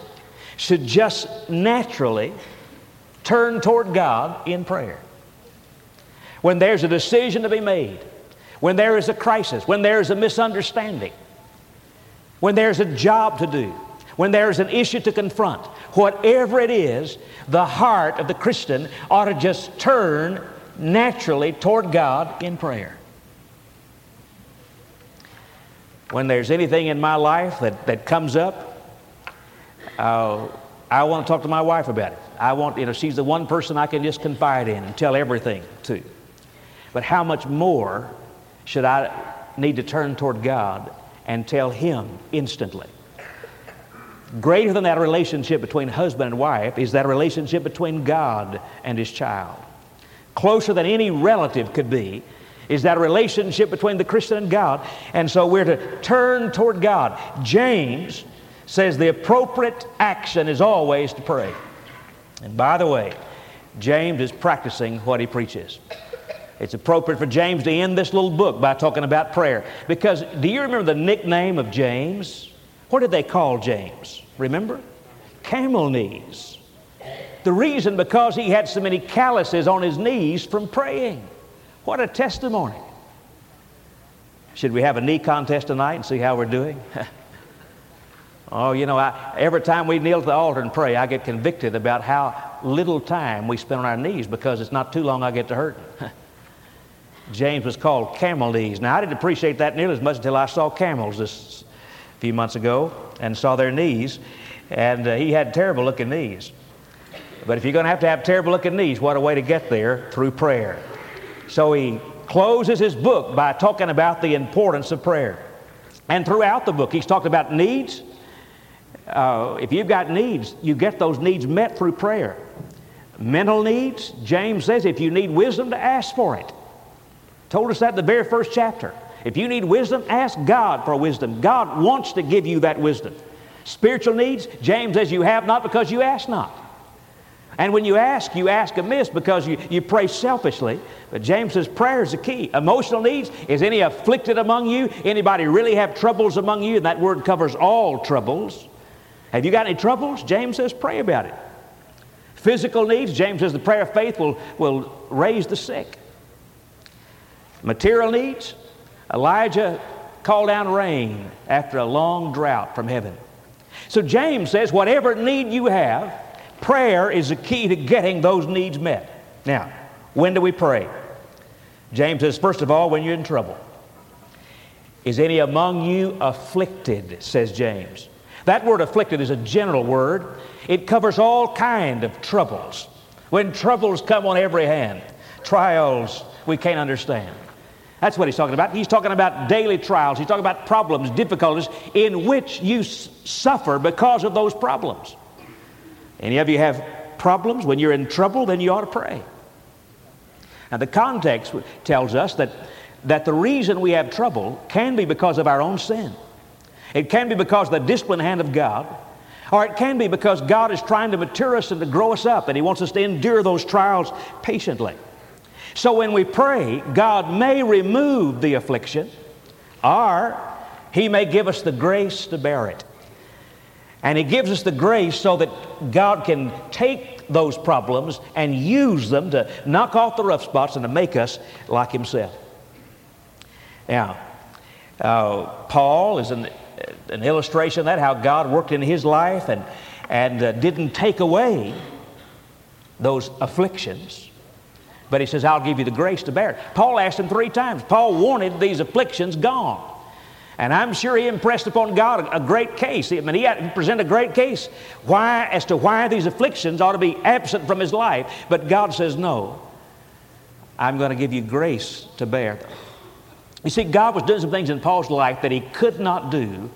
should 0.57 0.85
just 0.85 1.49
naturally 1.49 2.31
turn 3.23 3.61
toward 3.61 3.95
God 3.95 4.47
in 4.47 4.63
prayer. 4.63 4.99
When 6.41 6.59
there's 6.59 6.83
a 6.83 6.87
decision 6.87 7.41
to 7.41 7.49
be 7.49 7.61
made, 7.61 7.97
when 8.59 8.75
there 8.75 8.95
is 8.95 9.09
a 9.09 9.15
crisis, 9.15 9.67
when 9.67 9.81
there 9.81 10.01
is 10.01 10.11
a 10.11 10.15
misunderstanding, 10.15 11.13
when 12.41 12.55
there's 12.55 12.81
a 12.81 12.85
job 12.85 13.39
to 13.39 13.47
do, 13.47 13.69
when 14.17 14.31
there's 14.31 14.59
an 14.59 14.67
issue 14.67 14.99
to 14.99 15.13
confront, 15.13 15.65
whatever 15.95 16.59
it 16.59 16.69
is, 16.69 17.17
the 17.47 17.65
heart 17.65 18.19
of 18.19 18.27
the 18.27 18.33
Christian 18.33 18.89
ought 19.09 19.25
to 19.25 19.33
just 19.33 19.79
turn 19.79 20.45
naturally 20.77 21.53
toward 21.53 21.93
God 21.93 22.43
in 22.43 22.57
prayer. 22.57 22.97
when 26.11 26.27
there's 26.27 26.51
anything 26.51 26.87
in 26.87 26.99
my 26.99 27.15
life 27.15 27.59
that, 27.61 27.87
that 27.87 28.05
comes 28.05 28.35
up, 28.35 28.77
uh, 29.97 30.47
I 30.89 31.03
want 31.05 31.25
to 31.25 31.31
talk 31.31 31.41
to 31.43 31.47
my 31.47 31.61
wife 31.61 31.87
about 31.87 32.11
it. 32.11 32.19
I 32.37 32.53
want, 32.53 32.77
you 32.77 32.85
know, 32.85 32.93
she's 32.93 33.15
the 33.15 33.23
one 33.23 33.47
person 33.47 33.77
I 33.77 33.87
can 33.87 34.03
just 34.03 34.21
confide 34.21 34.67
in 34.67 34.83
and 34.83 34.97
tell 34.97 35.15
everything 35.15 35.63
to. 35.83 36.03
But 36.91 37.03
how 37.03 37.23
much 37.23 37.45
more 37.45 38.13
should 38.65 38.83
I 38.83 39.11
need 39.57 39.77
to 39.77 39.83
turn 39.83 40.15
toward 40.15 40.43
God 40.43 40.93
and 41.31 41.47
tell 41.47 41.69
Him 41.69 42.19
instantly? 42.33 42.87
Greater 44.41 44.73
than 44.73 44.83
that 44.83 44.99
relationship 44.99 45.61
between 45.61 45.87
husband 45.87 46.27
and 46.27 46.37
wife 46.37 46.77
is 46.77 46.91
that 46.91 47.07
relationship 47.07 47.63
between 47.63 48.03
God 48.03 48.59
and 48.83 48.97
His 48.97 49.09
child. 49.09 49.57
Closer 50.35 50.73
than 50.73 50.85
any 50.85 51.09
relative 51.09 51.71
could 51.71 51.89
be 51.89 52.21
is 52.67 52.81
that 52.81 52.97
relationship 52.97 53.69
between 53.69 53.95
the 53.95 54.03
Christian 54.03 54.39
and 54.39 54.51
God. 54.51 54.85
And 55.13 55.31
so 55.31 55.47
we're 55.47 55.63
to 55.63 56.01
turn 56.01 56.51
toward 56.51 56.81
God. 56.81 57.17
James 57.45 58.25
says 58.65 58.97
the 58.97 59.07
appropriate 59.07 59.87
action 59.99 60.49
is 60.49 60.59
always 60.59 61.13
to 61.13 61.21
pray. 61.21 61.53
And 62.43 62.57
by 62.57 62.77
the 62.77 62.87
way, 62.87 63.13
James 63.79 64.19
is 64.19 64.33
practicing 64.33 64.99
what 64.99 65.21
he 65.21 65.27
preaches. 65.27 65.79
It's 66.61 66.75
appropriate 66.75 67.17
for 67.17 67.25
James 67.25 67.63
to 67.63 67.71
end 67.71 67.97
this 67.97 68.13
little 68.13 68.29
book 68.29 68.61
by 68.61 68.75
talking 68.75 69.03
about 69.03 69.33
prayer. 69.33 69.65
Because 69.87 70.21
do 70.41 70.47
you 70.47 70.61
remember 70.61 70.83
the 70.83 70.99
nickname 70.99 71.57
of 71.57 71.71
James? 71.71 72.51
What 72.91 72.99
did 72.99 73.09
they 73.09 73.23
call 73.23 73.57
James? 73.57 74.21
Remember? 74.37 74.79
Camel 75.41 75.89
knees. 75.89 76.59
The 77.43 77.51
reason 77.51 77.97
because 77.97 78.35
he 78.35 78.51
had 78.51 78.69
so 78.69 78.79
many 78.79 78.99
calluses 78.99 79.67
on 79.67 79.81
his 79.81 79.97
knees 79.97 80.45
from 80.45 80.67
praying. 80.67 81.27
What 81.83 81.99
a 81.99 82.05
testimony. 82.05 82.77
Should 84.53 84.71
we 84.71 84.83
have 84.83 84.97
a 84.97 85.01
knee 85.01 85.17
contest 85.17 85.65
tonight 85.65 85.95
and 85.95 86.05
see 86.05 86.19
how 86.19 86.35
we're 86.35 86.45
doing? 86.45 86.79
oh, 88.51 88.73
you 88.73 88.85
know, 88.85 88.99
I, 88.99 89.33
every 89.35 89.61
time 89.61 89.87
we 89.87 89.97
kneel 89.97 90.19
at 90.19 90.25
the 90.25 90.33
altar 90.33 90.59
and 90.59 90.71
pray, 90.71 90.95
I 90.95 91.07
get 91.07 91.23
convicted 91.23 91.73
about 91.73 92.03
how 92.03 92.59
little 92.63 93.01
time 93.01 93.47
we 93.47 93.57
spend 93.57 93.79
on 93.79 93.85
our 93.85 93.97
knees 93.97 94.27
because 94.27 94.61
it's 94.61 94.71
not 94.71 94.93
too 94.93 95.01
long 95.01 95.23
I 95.23 95.31
get 95.31 95.47
to 95.47 95.55
hurting. 95.55 95.83
James 97.31 97.65
was 97.65 97.77
called 97.77 98.15
camel 98.15 98.51
knees. 98.51 98.81
Now, 98.81 98.95
I 98.95 99.01
didn't 99.01 99.13
appreciate 99.13 99.57
that 99.59 99.75
nearly 99.75 99.93
as 99.93 100.01
much 100.01 100.17
until 100.17 100.35
I 100.35 100.45
saw 100.45 100.69
camels 100.69 101.17
this 101.17 101.63
few 102.19 102.33
months 102.33 102.55
ago 102.55 102.93
and 103.19 103.35
saw 103.35 103.55
their 103.55 103.71
knees, 103.71 104.19
and 104.69 105.07
uh, 105.07 105.15
he 105.15 105.31
had 105.31 105.53
terrible 105.53 105.83
looking 105.83 106.09
knees. 106.09 106.51
But 107.47 107.57
if 107.57 107.63
you're 107.63 107.73
going 107.73 107.85
to 107.85 107.89
have 107.89 107.99
to 108.01 108.07
have 108.07 108.23
terrible 108.23 108.51
looking 108.51 108.75
knees, 108.75 109.01
what 109.01 109.17
a 109.17 109.19
way 109.19 109.33
to 109.35 109.41
get 109.41 109.69
there 109.69 110.09
through 110.11 110.31
prayer. 110.31 110.81
So 111.47 111.73
he 111.73 111.99
closes 112.27 112.79
his 112.79 112.95
book 112.95 113.35
by 113.35 113.53
talking 113.53 113.89
about 113.89 114.21
the 114.21 114.35
importance 114.35 114.91
of 114.91 115.01
prayer. 115.01 115.43
And 116.07 116.25
throughout 116.25 116.65
the 116.65 116.71
book, 116.71 116.93
he's 116.93 117.05
talked 117.05 117.25
about 117.25 117.53
needs. 117.53 118.03
Uh, 119.07 119.57
if 119.59 119.73
you've 119.73 119.87
got 119.87 120.09
needs, 120.11 120.55
you 120.61 120.75
get 120.75 120.99
those 120.99 121.17
needs 121.17 121.47
met 121.47 121.77
through 121.77 121.93
prayer. 121.93 122.37
Mental 123.17 123.63
needs, 123.63 124.11
James 124.23 124.65
says, 124.65 124.85
if 124.85 124.99
you 124.99 125.09
need 125.09 125.31
wisdom, 125.31 125.71
to 125.71 125.77
ask 125.77 126.15
for 126.15 126.37
it. 126.37 126.51
Told 127.51 127.69
us 127.69 127.79
that 127.79 127.89
in 127.89 127.95
the 127.95 128.01
very 128.01 128.23
first 128.23 128.53
chapter. 128.53 128.93
If 129.25 129.35
you 129.35 129.49
need 129.49 129.65
wisdom, 129.65 130.05
ask 130.07 130.39
God 130.45 130.85
for 130.85 130.95
wisdom. 130.95 131.41
God 131.41 131.81
wants 131.81 132.13
to 132.13 132.23
give 132.23 132.47
you 132.47 132.61
that 132.61 132.79
wisdom. 132.79 133.13
Spiritual 133.65 134.13
needs, 134.15 134.47
James 134.61 134.95
says, 134.95 135.11
you 135.11 135.21
have 135.21 135.45
not 135.45 135.61
because 135.61 135.91
you 135.91 136.01
ask 136.01 136.29
not. 136.29 136.57
And 137.57 137.73
when 137.73 137.83
you 137.83 137.97
ask, 137.97 138.33
you 138.35 138.47
ask 138.47 138.77
amiss 138.77 139.09
because 139.09 139.45
you, 139.45 139.57
you 139.69 139.81
pray 139.81 140.07
selfishly. 140.07 140.79
But 141.11 141.21
James 141.21 141.51
says 141.51 141.67
prayer 141.67 142.01
is 142.01 142.11
the 142.11 142.17
key. 142.17 142.49
Emotional 142.53 143.01
needs, 143.01 143.29
is 143.49 143.61
any 143.61 143.81
afflicted 143.81 144.37
among 144.37 144.67
you? 144.67 144.89
Anybody 145.03 145.45
really 145.45 145.75
have 145.75 145.93
troubles 145.93 146.37
among 146.37 146.63
you? 146.63 146.77
And 146.77 146.85
that 146.85 147.01
word 147.01 147.25
covers 147.25 147.53
all 147.53 147.99
troubles. 147.99 148.65
Have 149.33 149.43
you 149.43 149.51
got 149.51 149.67
any 149.67 149.75
troubles? 149.75 150.23
James 150.23 150.55
says 150.55 150.71
pray 150.71 150.99
about 150.99 151.25
it. 151.25 151.35
Physical 152.35 152.87
needs, 152.87 153.11
James 153.13 153.41
says 153.41 153.51
the 153.51 153.59
prayer 153.59 153.81
of 153.81 153.93
faith 153.93 154.17
will, 154.17 154.39
will 154.57 155.05
raise 155.09 155.45
the 155.45 155.57
sick. 155.57 155.99
Material 157.63 158.11
needs, 158.11 158.55
Elijah 159.13 159.79
called 160.23 160.47
down 160.47 160.69
rain 160.71 161.29
after 161.47 161.77
a 161.77 161.85
long 161.85 162.33
drought 162.33 162.75
from 162.75 162.87
heaven. 162.87 163.15
So 163.87 164.01
James 164.01 164.51
says 164.51 164.71
whatever 164.71 165.15
need 165.15 165.51
you 165.51 165.65
have, 165.65 166.13
Prayer 166.61 167.09
is 167.09 167.29
the 167.29 167.35
key 167.35 167.67
to 167.67 167.75
getting 167.75 168.21
those 168.21 168.45
needs 168.45 168.77
met. 168.77 169.23
Now, 169.45 169.73
when 170.13 170.35
do 170.35 170.41
we 170.41 170.51
pray? 170.51 170.87
James 171.91 172.21
says, 172.21 172.37
first 172.37 172.61
of 172.61 172.69
all, 172.69 172.89
when 172.89 173.03
you're 173.03 173.15
in 173.15 173.23
trouble. 173.23 173.57
Is 175.03 175.19
any 175.19 175.39
among 175.39 175.83
you 175.83 176.15
afflicted, 176.21 177.23
says 177.23 177.51
James. 177.51 178.07
That 178.45 178.63
word 178.63 178.81
afflicted 178.81 179.19
is 179.19 179.31
a 179.31 179.35
general 179.35 179.83
word. 179.83 180.37
It 180.67 180.85
covers 180.85 181.17
all 181.17 181.55
kind 181.55 182.03
of 182.03 182.21
troubles. 182.21 182.87
When 183.31 183.51
troubles 183.51 184.03
come 184.03 184.27
on 184.27 184.37
every 184.37 184.67
hand, 184.67 185.01
trials 185.43 186.23
we 186.45 186.57
can't 186.57 186.79
understand. 186.79 187.35
That's 188.01 188.17
what 188.17 188.27
he's 188.27 188.35
talking 188.35 188.55
about. 188.55 188.75
He's 188.75 188.87
talking 188.87 189.11
about 189.11 189.47
daily 189.47 189.77
trials. 189.77 190.17
He's 190.17 190.27
talking 190.27 190.41
about 190.41 190.65
problems, 190.65 191.11
difficulties 191.11 191.69
in 191.93 192.25
which 192.25 192.59
you 192.61 192.79
s- 192.79 193.09
suffer 193.25 193.77
because 193.77 194.23
of 194.23 194.33
those 194.33 194.55
problems. 194.55 195.15
Any 196.19 196.39
of 196.39 196.49
you 196.49 196.57
have 196.57 196.83
problems? 197.19 197.63
When 197.63 197.77
you're 197.77 197.91
in 197.91 198.07
trouble, 198.07 198.47
then 198.47 198.59
you 198.59 198.71
ought 198.71 198.81
to 198.81 198.87
pray. 198.87 199.21
Now, 200.71 200.77
the 200.77 200.87
context 200.87 201.53
tells 201.83 202.15
us 202.15 202.33
that, 202.35 202.51
that 203.03 203.25
the 203.25 203.33
reason 203.33 203.81
we 203.81 203.91
have 203.91 204.09
trouble 204.09 204.59
can 204.67 204.95
be 204.95 205.05
because 205.05 205.37
of 205.37 205.45
our 205.45 205.61
own 205.61 205.77
sin. 205.77 206.11
It 206.95 207.11
can 207.11 207.29
be 207.29 207.35
because 207.35 207.67
of 207.67 207.73
the 207.73 207.79
disciplined 207.79 208.23
hand 208.23 208.41
of 208.41 208.51
God, 208.51 208.87
or 209.51 209.63
it 209.65 209.75
can 209.75 209.99
be 209.99 210.07
because 210.07 210.41
God 210.41 210.71
is 210.71 210.81
trying 210.81 211.11
to 211.11 211.17
mature 211.17 211.55
us 211.55 211.69
and 211.69 211.79
to 211.81 211.85
grow 211.85 212.13
us 212.13 212.25
up, 212.25 212.47
and 212.47 212.55
He 212.55 212.63
wants 212.63 212.81
us 212.81 212.91
to 212.93 212.99
endure 213.01 213.43
those 213.43 213.63
trials 213.63 214.11
patiently. 214.41 214.95
So 215.73 215.93
when 215.93 216.11
we 216.11 216.23
pray, 216.23 216.81
God 216.93 217.31
may 217.33 217.63
remove 217.63 218.41
the 218.41 218.55
affliction, 218.55 219.09
or 219.83 220.37
He 220.93 221.09
may 221.09 221.25
give 221.25 221.47
us 221.47 221.61
the 221.61 221.71
grace 221.71 222.27
to 222.27 222.37
bear 222.37 222.67
it. 222.67 222.83
And 224.03 224.17
He 224.17 224.23
gives 224.23 224.49
us 224.49 224.63
the 224.63 224.71
grace 224.71 225.15
so 225.15 225.37
that 225.37 225.91
God 225.91 226.25
can 226.25 226.51
take 226.71 227.27
those 227.27 227.57
problems 227.57 228.19
and 228.35 228.55
use 228.55 229.09
them 229.09 229.31
to 229.31 229.49
knock 229.65 229.95
off 229.95 230.17
the 230.17 230.23
rough 230.23 230.43
spots 230.43 230.75
and 230.75 230.83
to 230.83 230.89
make 230.89 231.15
us 231.15 231.39
like 231.67 231.91
Himself. 231.91 232.35
Now, 233.87 234.17
uh, 235.01 235.45
Paul 235.67 236.19
is 236.19 236.31
an, 236.31 236.47
an, 237.09 237.23
illustration 237.23 237.81
of 237.81 237.85
that, 237.85 237.99
how 237.99 238.13
God 238.13 238.49
worked 238.49 238.71
in 238.71 238.81
his 238.81 239.03
life 239.03 239.49
and, 239.49 239.63
and 240.09 240.41
uh, 240.41 240.51
didn't 240.53 240.91
take 240.91 241.19
away 241.19 241.73
those 242.99 243.29
afflictions. 243.41 244.29
But 245.11 245.19
he 245.19 245.27
says, 245.27 245.43
I'll 245.43 245.63
give 245.63 245.77
you 245.77 245.85
the 245.85 245.91
grace 245.91 246.23
to 246.23 246.31
bear 246.31 246.51
it. 246.51 246.59
Paul 246.73 246.97
asked 246.97 247.19
him 247.19 247.27
three 247.27 247.49
times. 247.49 247.83
Paul 247.83 248.15
wanted 248.15 248.59
these 248.59 248.79
afflictions 248.79 249.35
gone. 249.35 249.89
And 250.57 250.73
I'm 250.73 250.93
sure 250.93 251.17
he 251.17 251.27
impressed 251.27 251.67
upon 251.67 251.95
God 251.95 252.29
a, 252.31 252.39
great 252.39 252.77
case. 252.77 253.11
I 253.11 253.19
mean, 253.19 253.35
he, 253.35 253.43
had, 253.43 253.59
to 253.59 253.69
present 253.71 253.99
a 253.99 254.05
great 254.05 254.33
case 254.33 254.67
why, 255.05 255.47
as 255.51 255.65
to 255.65 255.75
why 255.75 256.07
these 256.07 256.27
afflictions 256.27 256.79
ought 256.81 256.93
to 256.93 256.97
be 256.97 257.17
absent 257.17 257.67
from 257.67 257.79
his 257.79 257.91
life. 257.91 258.45
But 258.47 258.69
God 258.69 258.93
says, 258.93 259.17
No, 259.17 259.61
I'm 260.79 260.97
going 260.97 261.09
to 261.09 261.15
give 261.15 261.33
you 261.33 261.41
grace 261.41 262.07
to 262.17 262.25
bear 262.25 262.55
them. 262.55 262.69
You 263.63 263.69
see, 263.69 263.83
God 263.83 264.15
was 264.15 264.23
doing 264.23 264.39
some 264.39 264.51
things 264.51 264.69
in 264.69 264.79
Paul's 264.79 265.09
life 265.09 265.41
that 265.41 265.51
he 265.51 265.59
could 265.59 265.99
not 265.99 266.31
do 266.31 266.69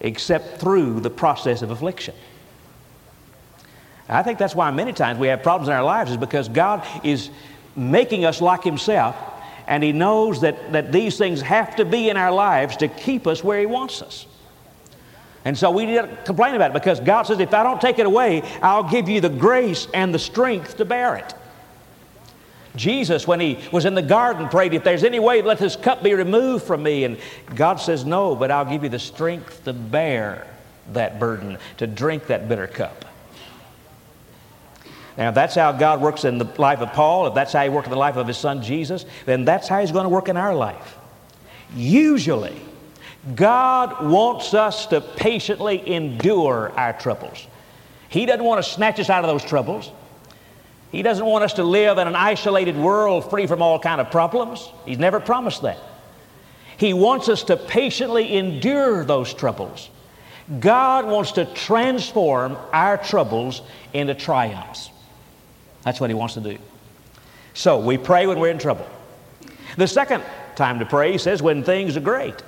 except 0.00 0.60
through 0.60 1.00
the 1.00 1.10
process 1.10 1.62
of 1.62 1.70
affliction. 1.70 2.14
I 4.08 4.22
think 4.22 4.38
that's 4.38 4.54
why 4.54 4.70
many 4.70 4.92
times 4.92 5.18
we 5.18 5.28
have 5.28 5.42
problems 5.42 5.68
in 5.68 5.74
our 5.74 5.84
lives 5.84 6.10
is 6.10 6.16
because 6.16 6.48
God 6.48 6.86
is 7.02 7.30
making 7.74 8.24
us 8.24 8.40
like 8.40 8.62
himself 8.62 9.16
and 9.66 9.82
He 9.82 9.92
knows 9.92 10.40
that, 10.42 10.72
that 10.72 10.92
these 10.92 11.16
things 11.16 11.40
have 11.42 11.76
to 11.76 11.84
be 11.84 12.10
in 12.10 12.16
our 12.16 12.32
lives 12.32 12.76
to 12.78 12.88
keep 12.88 13.26
us 13.26 13.42
where 13.42 13.58
He 13.58 13.66
wants 13.66 14.02
us. 14.02 14.26
And 15.44 15.56
so 15.56 15.70
we 15.70 15.86
to 15.86 16.18
complain 16.24 16.54
about 16.54 16.70
it 16.70 16.74
because 16.74 17.00
God 17.00 17.24
says, 17.24 17.38
if 17.38 17.52
I 17.52 17.62
don't 17.62 17.80
take 17.80 17.98
it 17.98 18.06
away, 18.06 18.42
I'll 18.62 18.88
give 18.88 19.08
you 19.08 19.20
the 19.20 19.28
grace 19.28 19.86
and 19.92 20.14
the 20.14 20.18
strength 20.18 20.78
to 20.78 20.86
bear 20.86 21.16
it. 21.16 21.34
Jesus, 22.76 23.26
when 23.26 23.40
he 23.40 23.58
was 23.70 23.84
in 23.84 23.94
the 23.94 24.02
garden, 24.02 24.48
prayed, 24.48 24.74
If 24.74 24.82
there's 24.82 25.04
any 25.04 25.20
way, 25.20 25.42
let 25.42 25.58
this 25.58 25.76
cup 25.76 26.02
be 26.02 26.12
removed 26.14 26.64
from 26.64 26.82
me. 26.82 27.04
And 27.04 27.18
God 27.54 27.76
says, 27.76 28.04
No, 28.04 28.34
but 28.34 28.50
I'll 28.50 28.64
give 28.64 28.82
you 28.82 28.88
the 28.88 28.98
strength 28.98 29.64
to 29.64 29.72
bear 29.72 30.46
that 30.92 31.20
burden, 31.20 31.58
to 31.76 31.86
drink 31.86 32.26
that 32.26 32.48
bitter 32.48 32.66
cup. 32.66 33.04
Now, 35.16 35.28
if 35.28 35.34
that's 35.34 35.54
how 35.54 35.72
God 35.72 36.00
works 36.00 36.24
in 36.24 36.38
the 36.38 36.44
life 36.58 36.80
of 36.80 36.92
Paul, 36.92 37.28
if 37.28 37.34
that's 37.34 37.52
how 37.52 37.62
He 37.62 37.68
worked 37.68 37.86
in 37.86 37.92
the 37.92 37.98
life 37.98 38.16
of 38.16 38.26
His 38.26 38.36
Son 38.36 38.62
Jesus, 38.62 39.04
then 39.26 39.44
that's 39.44 39.68
how 39.68 39.80
He's 39.80 39.92
going 39.92 40.04
to 40.04 40.10
work 40.10 40.28
in 40.28 40.36
our 40.36 40.54
life. 40.54 40.98
Usually, 41.74 42.60
God 43.34 44.04
wants 44.06 44.54
us 44.54 44.86
to 44.86 45.00
patiently 45.00 45.88
endure 45.94 46.72
our 46.76 46.92
troubles. 46.92 47.46
He 48.08 48.26
doesn't 48.26 48.44
want 48.44 48.64
to 48.64 48.70
snatch 48.70 49.00
us 49.00 49.10
out 49.10 49.24
of 49.24 49.28
those 49.28 49.44
troubles. 49.44 49.90
He 50.92 51.02
doesn't 51.02 51.24
want 51.26 51.44
us 51.44 51.54
to 51.54 51.64
live 51.64 51.98
in 51.98 52.06
an 52.06 52.14
isolated 52.14 52.76
world 52.76 53.28
free 53.30 53.46
from 53.46 53.62
all 53.62 53.78
kind 53.78 54.00
of 54.00 54.10
problems. 54.10 54.68
He's 54.84 54.98
never 54.98 55.18
promised 55.20 55.62
that. 55.62 55.78
He 56.76 56.92
wants 56.92 57.28
us 57.28 57.44
to 57.44 57.56
patiently 57.56 58.36
endure 58.36 59.04
those 59.04 59.32
troubles 59.32 59.90
God 60.60 61.06
wants 61.06 61.32
to 61.32 61.46
transform 61.46 62.56
our 62.72 62.98
troubles 62.98 63.62
into 63.92 64.14
triumphs. 64.14 64.90
That's 65.84 66.00
what 66.00 66.10
He 66.10 66.14
wants 66.14 66.34
to 66.34 66.40
do. 66.40 66.58
So 67.52 67.78
we 67.78 67.98
pray 67.98 68.26
when 68.26 68.40
we're 68.40 68.50
in 68.50 68.58
trouble. 68.58 68.86
The 69.76 69.86
second 69.86 70.22
time 70.56 70.78
to 70.78 70.86
pray, 70.86 71.12
He 71.12 71.18
says, 71.18 71.42
when 71.42 71.62
things 71.62 71.96
are 71.96 72.00
great. 72.00 72.42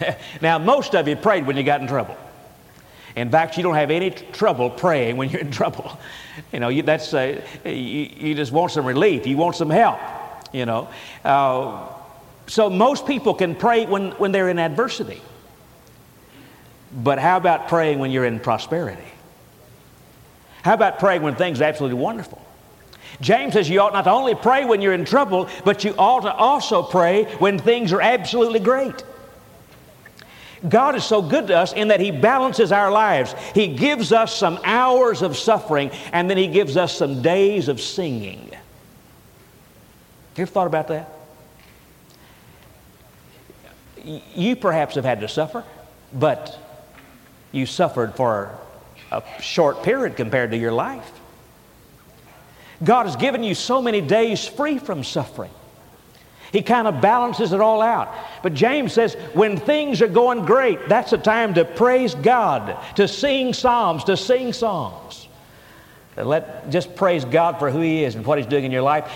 now, 0.42 0.58
most 0.58 0.94
of 0.94 1.08
you 1.08 1.16
prayed 1.16 1.46
when 1.46 1.56
you 1.56 1.62
got 1.62 1.80
in 1.80 1.88
trouble. 1.88 2.16
In 3.16 3.30
fact, 3.30 3.56
you 3.56 3.62
don't 3.62 3.74
have 3.74 3.90
any 3.90 4.10
trouble 4.10 4.70
praying 4.70 5.16
when 5.16 5.28
you're 5.28 5.40
in 5.40 5.50
trouble. 5.62 5.98
You 6.52 6.60
know, 6.60 6.68
you, 6.68 6.82
that's, 6.82 7.12
uh, 7.12 7.40
you, 7.64 7.72
you, 7.72 8.34
just 8.34 8.52
want 8.52 8.72
some 8.72 8.86
relief. 8.86 9.26
You 9.26 9.36
want 9.36 9.56
some 9.56 9.70
help, 9.70 9.98
you 10.52 10.66
know. 10.66 10.88
Uh, 11.24 11.88
so 12.46 12.70
most 12.70 13.06
people 13.06 13.34
can 13.34 13.54
pray 13.54 13.86
when, 13.86 14.12
when 14.12 14.30
they're 14.32 14.48
in 14.48 14.58
adversity. 14.58 15.20
But 16.92 17.18
how 17.18 17.36
about 17.36 17.68
praying 17.68 17.98
when 17.98 18.10
you're 18.10 18.24
in 18.24 18.40
prosperity? 18.40 19.02
How 20.62 20.74
about 20.74 20.98
praying 20.98 21.22
when 21.22 21.34
things 21.34 21.60
are 21.60 21.64
absolutely 21.64 21.98
wonderful? 21.98 22.40
James 23.20 23.54
says 23.54 23.68
you 23.68 23.80
ought 23.80 23.92
not 23.92 24.06
only 24.06 24.34
pray 24.34 24.64
when 24.64 24.80
you're 24.80 24.92
in 24.92 25.04
trouble, 25.04 25.48
but 25.64 25.84
you 25.84 25.94
ought 25.98 26.20
to 26.20 26.32
also 26.32 26.82
pray 26.82 27.24
when 27.38 27.58
things 27.58 27.92
are 27.92 28.00
absolutely 28.00 28.60
great. 28.60 29.04
God 30.68 30.96
is 30.96 31.04
so 31.04 31.22
good 31.22 31.46
to 31.48 31.56
us 31.56 31.72
in 31.72 31.88
that 31.88 32.00
He 32.00 32.10
balances 32.10 32.72
our 32.72 32.90
lives. 32.90 33.34
He 33.54 33.68
gives 33.68 34.12
us 34.12 34.36
some 34.36 34.58
hours 34.64 35.22
of 35.22 35.36
suffering, 35.36 35.90
and 36.12 36.28
then 36.28 36.36
He 36.36 36.48
gives 36.48 36.76
us 36.76 36.96
some 36.96 37.22
days 37.22 37.68
of 37.68 37.80
singing. 37.80 38.50
You 40.36 40.42
ever 40.42 40.50
thought 40.50 40.66
about 40.66 40.88
that? 40.88 41.12
You 44.04 44.56
perhaps 44.56 44.94
have 44.94 45.04
had 45.04 45.20
to 45.20 45.28
suffer, 45.28 45.64
but 46.12 46.58
you 47.52 47.66
suffered 47.66 48.14
for 48.14 48.56
a 49.10 49.22
short 49.40 49.82
period 49.82 50.16
compared 50.16 50.50
to 50.52 50.56
your 50.56 50.72
life. 50.72 51.17
God 52.82 53.06
has 53.06 53.16
given 53.16 53.42
you 53.42 53.54
so 53.54 53.82
many 53.82 54.00
days 54.00 54.46
free 54.46 54.78
from 54.78 55.02
suffering. 55.04 55.50
He 56.52 56.62
kind 56.62 56.88
of 56.88 57.00
balances 57.00 57.52
it 57.52 57.60
all 57.60 57.82
out. 57.82 58.14
But 58.42 58.54
James 58.54 58.92
says, 58.92 59.14
when 59.34 59.58
things 59.58 60.00
are 60.00 60.08
going 60.08 60.46
great, 60.46 60.88
that's 60.88 61.12
a 61.12 61.18
time 61.18 61.54
to 61.54 61.64
praise 61.64 62.14
God, 62.14 62.76
to 62.96 63.06
sing 63.06 63.52
psalms, 63.52 64.04
to 64.04 64.16
sing 64.16 64.52
songs. 64.52 65.28
Let 66.16 66.70
just 66.70 66.96
praise 66.96 67.24
God 67.24 67.58
for 67.58 67.70
who 67.70 67.80
He 67.80 68.04
is 68.04 68.14
and 68.14 68.24
what 68.24 68.38
He's 68.38 68.46
doing 68.46 68.64
in 68.64 68.72
your 68.72 68.82
life, 68.82 69.10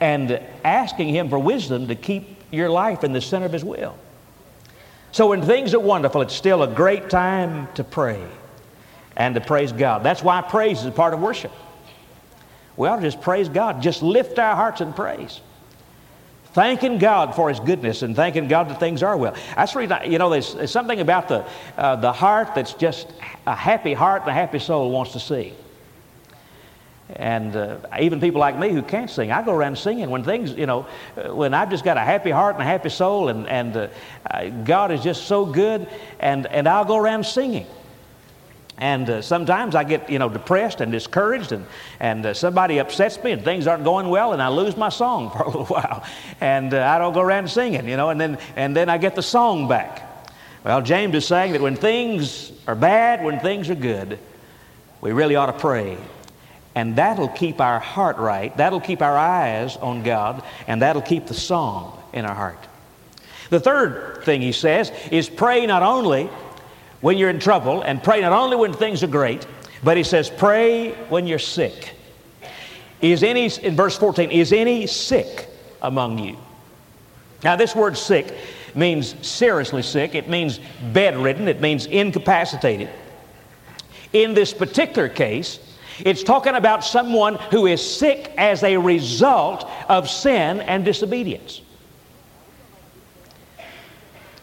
and 0.00 0.40
asking 0.62 1.08
Him 1.08 1.30
for 1.30 1.38
wisdom 1.38 1.88
to 1.88 1.94
keep 1.94 2.36
your 2.50 2.68
life 2.68 3.02
in 3.02 3.12
the 3.12 3.20
center 3.20 3.46
of 3.46 3.52
His 3.52 3.64
will. 3.64 3.96
So 5.10 5.28
when 5.28 5.42
things 5.42 5.74
are 5.74 5.80
wonderful, 5.80 6.22
it's 6.22 6.34
still 6.34 6.62
a 6.62 6.68
great 6.68 7.08
time 7.08 7.68
to 7.74 7.84
pray 7.84 8.22
and 9.16 9.34
to 9.36 9.40
praise 9.40 9.72
God. 9.72 10.02
That's 10.02 10.22
why 10.22 10.42
praise 10.42 10.80
is 10.80 10.86
a 10.86 10.90
part 10.90 11.14
of 11.14 11.20
worship. 11.20 11.52
We 12.76 12.88
ought 12.88 12.96
to 12.96 13.02
just 13.02 13.20
praise 13.20 13.48
God, 13.48 13.82
just 13.82 14.02
lift 14.02 14.38
our 14.38 14.56
hearts 14.56 14.80
in 14.80 14.92
praise 14.92 15.40
thanking 16.54 16.98
God 16.98 17.34
for 17.34 17.48
His 17.48 17.60
goodness 17.60 18.02
and 18.02 18.16
thanking 18.16 18.48
God 18.48 18.70
that 18.70 18.80
things 18.80 19.02
are 19.02 19.16
well. 19.16 19.34
That's 19.56 19.72
the 19.72 19.80
reason, 19.80 20.10
you 20.10 20.18
know, 20.18 20.30
there's, 20.30 20.54
there's 20.54 20.70
something 20.70 21.00
about 21.00 21.28
the, 21.28 21.44
uh, 21.76 21.96
the 21.96 22.12
heart 22.12 22.54
that's 22.54 22.72
just 22.74 23.12
a 23.46 23.54
happy 23.54 23.92
heart 23.92 24.22
and 24.22 24.30
a 24.30 24.34
happy 24.34 24.60
soul 24.60 24.90
wants 24.90 25.12
to 25.12 25.20
see. 25.20 25.52
And 27.16 27.54
uh, 27.54 27.78
even 28.00 28.20
people 28.20 28.40
like 28.40 28.56
me 28.56 28.70
who 28.70 28.82
can't 28.82 29.10
sing, 29.10 29.30
I 29.30 29.44
go 29.44 29.52
around 29.52 29.76
singing 29.76 30.08
when 30.10 30.24
things, 30.24 30.52
you 30.52 30.66
know, 30.66 30.86
uh, 31.16 31.34
when 31.34 31.52
I've 31.52 31.70
just 31.70 31.84
got 31.84 31.96
a 31.96 32.00
happy 32.00 32.30
heart 32.30 32.54
and 32.54 32.62
a 32.62 32.66
happy 32.66 32.88
soul 32.88 33.28
and, 33.28 33.46
and 33.48 33.90
uh, 34.30 34.48
God 34.64 34.90
is 34.92 35.02
just 35.02 35.26
so 35.26 35.44
good, 35.44 35.88
and, 36.20 36.46
and 36.46 36.68
I'll 36.68 36.86
go 36.86 36.96
around 36.96 37.26
singing. 37.26 37.66
And 38.78 39.08
uh, 39.08 39.22
sometimes 39.22 39.74
I 39.76 39.84
get, 39.84 40.10
you 40.10 40.18
know, 40.18 40.28
depressed 40.28 40.80
and 40.80 40.90
discouraged, 40.90 41.52
and, 41.52 41.64
and 42.00 42.26
uh, 42.26 42.34
somebody 42.34 42.78
upsets 42.78 43.22
me, 43.22 43.30
and 43.30 43.42
things 43.42 43.66
aren't 43.66 43.84
going 43.84 44.08
well, 44.08 44.32
and 44.32 44.42
I 44.42 44.48
lose 44.48 44.76
my 44.76 44.88
song 44.88 45.30
for 45.36 45.42
a 45.42 45.46
little 45.46 45.66
while. 45.66 46.04
And 46.40 46.74
uh, 46.74 46.84
I 46.84 46.98
don't 46.98 47.12
go 47.12 47.20
around 47.20 47.48
singing, 47.48 47.88
you 47.88 47.96
know, 47.96 48.10
and 48.10 48.20
then, 48.20 48.38
and 48.56 48.76
then 48.76 48.88
I 48.88 48.98
get 48.98 49.14
the 49.14 49.22
song 49.22 49.68
back. 49.68 50.10
Well, 50.64 50.82
James 50.82 51.14
is 51.14 51.26
saying 51.26 51.52
that 51.52 51.60
when 51.60 51.76
things 51.76 52.50
are 52.66 52.74
bad, 52.74 53.22
when 53.22 53.38
things 53.38 53.70
are 53.70 53.74
good, 53.74 54.18
we 55.00 55.12
really 55.12 55.36
ought 55.36 55.46
to 55.46 55.58
pray. 55.58 55.98
And 56.74 56.96
that'll 56.96 57.28
keep 57.28 57.60
our 57.60 57.78
heart 57.78 58.16
right, 58.16 58.56
that'll 58.56 58.80
keep 58.80 59.02
our 59.02 59.16
eyes 59.16 59.76
on 59.76 60.02
God, 60.02 60.42
and 60.66 60.82
that'll 60.82 61.02
keep 61.02 61.26
the 61.26 61.34
song 61.34 62.02
in 62.12 62.24
our 62.24 62.34
heart. 62.34 62.58
The 63.50 63.60
third 63.60 64.24
thing 64.24 64.40
he 64.40 64.52
says 64.52 64.90
is 65.12 65.28
pray 65.28 65.66
not 65.66 65.82
only 65.82 66.30
when 67.04 67.18
you're 67.18 67.28
in 67.28 67.38
trouble 67.38 67.82
and 67.82 68.02
pray 68.02 68.22
not 68.22 68.32
only 68.32 68.56
when 68.56 68.72
things 68.72 69.02
are 69.02 69.06
great, 69.08 69.46
but 69.82 69.94
he 69.94 70.02
says, 70.02 70.30
pray 70.30 70.92
when 71.10 71.26
you're 71.26 71.38
sick. 71.38 71.90
Is 73.02 73.22
any, 73.22 73.44
in 73.62 73.76
verse 73.76 73.94
14, 73.98 74.30
is 74.30 74.54
any 74.54 74.86
sick 74.86 75.50
among 75.82 76.18
you? 76.18 76.38
Now, 77.42 77.56
this 77.56 77.76
word 77.76 77.98
sick 77.98 78.34
means 78.74 79.14
seriously 79.20 79.82
sick, 79.82 80.14
it 80.14 80.30
means 80.30 80.60
bedridden, 80.94 81.46
it 81.46 81.60
means 81.60 81.84
incapacitated. 81.84 82.88
In 84.14 84.32
this 84.32 84.54
particular 84.54 85.10
case, 85.10 85.60
it's 85.98 86.22
talking 86.22 86.54
about 86.54 86.82
someone 86.84 87.34
who 87.50 87.66
is 87.66 87.82
sick 87.86 88.32
as 88.38 88.62
a 88.62 88.78
result 88.78 89.70
of 89.90 90.08
sin 90.08 90.62
and 90.62 90.86
disobedience. 90.86 91.60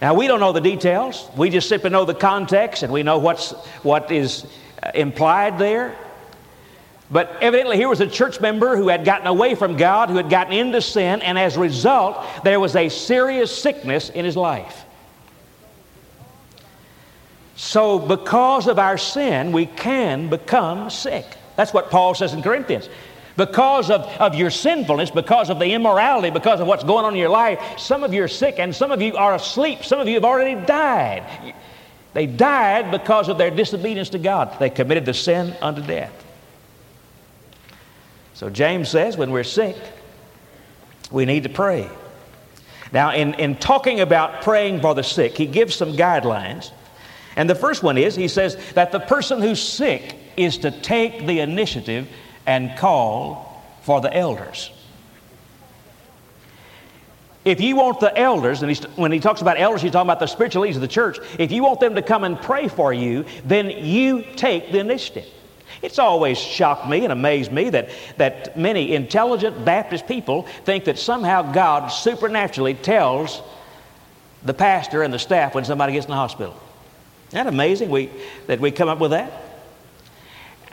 Now, 0.02 0.16
we 0.16 0.28
don't 0.28 0.40
know 0.40 0.52
the 0.52 0.62
details. 0.62 1.30
We 1.38 1.52
just 1.52 1.70
simply 1.70 1.92
know 1.92 2.06
the 2.06 2.16
context 2.16 2.82
and 2.82 2.92
we 2.92 3.04
know 3.04 3.20
what's, 3.20 3.52
what 3.84 4.12
is 4.12 4.46
uh, 4.82 4.92
implied 4.96 5.60
there. 5.60 5.96
But 7.12 7.38
evidently, 7.42 7.78
here 7.78 7.90
was 7.90 8.00
a 8.00 8.08
church 8.08 8.40
member 8.42 8.76
who 8.76 8.88
had 8.88 9.06
gotten 9.06 9.28
away 9.28 9.54
from 9.54 9.78
God, 9.78 10.10
who 10.10 10.16
had 10.16 10.30
gotten 10.30 10.54
into 10.54 10.82
sin, 10.82 11.22
and 11.22 11.38
as 11.38 11.58
a 11.58 11.60
result, 11.60 12.26
there 12.44 12.60
was 12.60 12.76
a 12.76 12.90
serious 12.90 13.56
sickness 13.56 14.10
in 14.10 14.26
his 14.26 14.38
life. 14.38 14.86
So, 17.58 18.00
because 18.00 18.68
of 18.68 18.80
our 18.80 18.98
sin, 18.98 19.52
we 19.52 19.66
can 19.66 20.30
become 20.30 20.90
sick. 20.90 21.26
That's 21.58 21.74
what 21.74 21.92
Paul 21.92 22.16
says 22.16 22.34
in 22.34 22.42
Corinthians. 22.42 22.90
Because 23.38 23.90
of, 23.90 24.02
of 24.20 24.36
your 24.36 24.50
sinfulness, 24.50 25.10
because 25.10 25.50
of 25.50 25.60
the 25.60 25.74
immorality, 25.74 26.30
because 26.30 26.60
of 26.60 26.68
what's 26.68 26.84
going 26.84 27.06
on 27.06 27.14
in 27.14 27.20
your 27.20 27.30
life, 27.30 27.60
some 27.80 28.04
of 28.04 28.14
you 28.14 28.24
are 28.24 28.28
sick 28.28 28.60
and 28.60 28.76
some 28.76 28.92
of 28.92 29.02
you 29.02 29.16
are 29.16 29.36
asleep. 29.36 29.84
Some 29.84 30.00
of 30.00 30.08
you 30.08 30.16
have 30.16 30.26
already 30.26 30.60
died. 30.66 31.54
They 32.14 32.26
died 32.26 32.92
because 32.92 33.30
of 33.30 33.38
their 33.38 33.52
disobedience 33.52 34.10
to 34.10 34.20
God. 34.20 34.60
They 34.60 34.70
committed 34.70 35.06
the 35.06 35.14
sin 35.14 35.56
unto 35.62 35.82
death. 35.82 36.14
So 38.34 38.50
James 38.50 38.90
says 38.90 39.16
when 39.16 39.32
we're 39.32 39.44
sick, 39.44 39.78
we 41.10 41.26
need 41.26 41.44
to 41.44 41.50
pray. 41.50 41.90
Now, 42.92 43.14
in, 43.14 43.36
in 43.36 43.56
talking 43.56 44.02
about 44.02 44.42
praying 44.42 44.82
for 44.82 44.94
the 44.94 45.04
sick, 45.04 45.38
he 45.38 45.46
gives 45.46 45.76
some 45.76 45.94
guidelines. 45.94 46.72
And 47.36 47.50
the 47.50 47.56
first 47.56 47.84
one 47.84 47.98
is 47.98 48.16
he 48.16 48.28
says 48.28 48.58
that 48.74 48.92
the 48.92 49.00
person 49.00 49.42
who's 49.42 49.62
sick 49.62 50.16
is 50.36 50.58
to 50.60 50.72
take 50.72 51.26
the 51.26 51.40
initiative 51.40 52.08
and 52.52 52.78
call 52.78 53.64
for 53.84 54.02
the 54.02 54.14
elders. 54.16 54.72
If 57.46 57.62
you 57.62 57.78
want 57.78 58.02
the 58.02 58.16
elders, 58.16 58.62
and 58.62 58.78
when 58.98 59.12
he 59.12 59.20
talks 59.20 59.42
about 59.42 59.58
elders, 59.58 59.82
he's 59.82 59.94
talking 59.94 60.08
about 60.08 60.20
the 60.20 60.28
spiritual 60.28 60.64
leaders 60.64 60.76
of 60.76 60.82
the 60.82 60.88
church. 60.88 61.18
If 61.40 61.52
you 61.52 61.64
want 61.64 61.80
them 61.80 61.96
to 61.96 62.02
come 62.02 62.26
and 62.26 62.40
pray 62.40 62.68
for 62.68 62.94
you, 62.94 63.26
then 63.46 63.70
you 63.70 64.24
take 64.36 64.72
the 64.74 64.80
initiative. 64.80 65.26
It's 65.82 65.98
always 65.98 66.38
shocked 66.38 66.88
me 66.88 67.06
and 67.06 67.14
amazed 67.14 67.52
me 67.54 67.70
that, 67.70 67.90
that 68.18 68.58
many 68.58 68.94
intelligent 68.94 69.64
Baptist 69.64 70.06
people 70.06 70.44
think 70.66 70.84
that 70.86 71.00
somehow 71.00 71.54
God 71.54 71.88
supernaturally 71.88 72.74
tells 72.74 73.42
the 74.44 74.54
pastor 74.54 75.04
and 75.04 75.14
the 75.14 75.20
staff 75.20 75.56
when 75.56 75.64
somebody 75.64 75.94
gets 75.94 76.06
in 76.06 76.12
the 76.12 76.18
hospital. 76.18 76.56
Isn't 77.30 77.46
that 77.46 77.48
amazing 77.48 77.90
we, 77.90 78.12
that 78.48 78.60
we 78.60 78.72
come 78.72 78.90
up 78.90 79.00
with 79.00 79.12
that? 79.12 79.32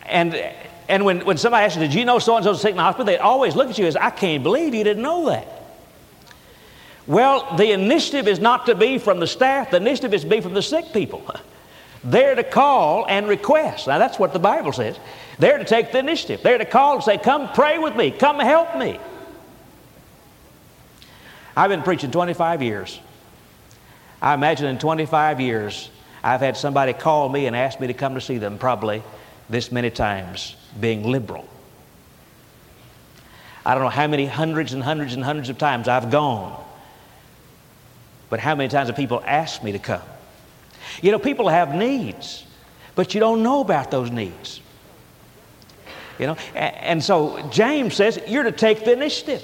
And 0.05 0.35
and 0.89 1.05
when, 1.05 1.25
when 1.27 1.37
somebody 1.37 1.65
asks 1.65 1.77
you, 1.77 1.83
Did 1.83 1.95
you 1.95 2.05
know 2.05 2.19
so 2.19 2.37
and 2.37 2.45
so's 2.45 2.61
sick 2.61 2.71
in 2.71 2.77
the 2.77 2.83
hospital? 2.83 3.05
They 3.05 3.19
always 3.19 3.55
look 3.55 3.69
at 3.69 3.79
you 3.79 3.87
as, 3.87 3.97
I 3.97 4.11
can't 4.11 4.43
believe 4.43 4.75
you 4.75 4.85
didn't 4.85 5.03
know 5.03 5.27
that. 5.27 5.47
Well, 7.07 7.57
the 7.57 7.73
initiative 7.73 8.29
is 8.29 8.39
not 8.39 8.67
to 8.67 8.75
be 8.75 8.99
from 8.99 9.21
the 9.21 9.27
staff, 9.27 9.71
the 9.71 9.77
initiative 9.79 10.15
is 10.15 10.23
to 10.23 10.29
be 10.29 10.41
from 10.41 10.55
the 10.55 10.63
sick 10.63 10.93
people. 10.93 11.25
They're 12.05 12.37
to 12.37 12.45
call 12.45 13.07
and 13.07 13.29
request. 13.29 13.89
Now, 13.89 13.99
that's 13.99 14.19
what 14.19 14.33
the 14.33 14.39
Bible 14.39 14.73
says. 14.73 14.97
They're 15.39 15.59
to 15.59 15.65
take 15.65 15.91
the 15.91 15.99
initiative. 15.99 16.43
They're 16.43 16.59
to 16.59 16.65
call 16.65 16.95
and 16.95 17.05
say, 17.05 17.19
Come 17.19 17.49
pray 17.53 17.79
with 17.79 17.95
me, 17.95 18.11
come 18.11 18.39
help 18.39 18.77
me. 18.77 18.99
I've 21.57 21.71
been 21.71 21.83
preaching 21.83 22.11
25 22.11 22.63
years. 22.63 23.01
I 24.23 24.35
imagine 24.35 24.67
in 24.67 24.79
25 24.79 25.41
years, 25.41 25.91
I've 26.23 26.41
had 26.41 26.57
somebody 26.57 26.93
call 26.93 27.29
me 27.29 27.47
and 27.47 27.55
ask 27.55 27.79
me 27.79 27.89
to 27.89 27.95
come 27.95 28.15
to 28.15 28.21
see 28.21 28.39
them 28.39 28.59
probably 28.59 29.03
this 29.49 29.73
many 29.73 29.91
times 29.91 30.57
being 30.79 31.05
liberal. 31.05 31.49
I 33.65 33.75
don't 33.75 33.83
know 33.83 33.91
how 33.91 34.07
many 34.07 34.27
hundreds 34.27 34.73
and 34.73 34.83
hundreds 34.83 35.15
and 35.15 35.25
hundreds 35.25 35.49
of 35.51 35.59
times 35.59 35.89
I've 35.89 36.11
gone, 36.11 36.65
but 38.31 38.41
how 38.41 38.55
many 38.55 38.69
times 38.69 38.89
have 38.89 38.97
people 38.97 39.23
asked 39.27 39.63
me 39.63 39.73
to 39.73 39.79
come? 39.79 40.03
You 41.03 41.13
know, 41.13 41.19
people 41.19 41.49
have 41.49 41.75
needs, 41.75 42.45
but 42.95 43.15
you 43.15 43.21
don't 43.21 43.43
know 43.43 43.61
about 43.61 43.91
those 43.91 44.11
needs. 44.11 44.61
You 46.19 46.29
know, 46.29 46.37
and 46.55 47.03
so 47.03 47.49
James 47.51 47.95
says 47.95 48.21
you're 48.27 48.43
to 48.43 48.53
take 48.53 48.85
the 48.85 48.93
initiative. 48.93 49.43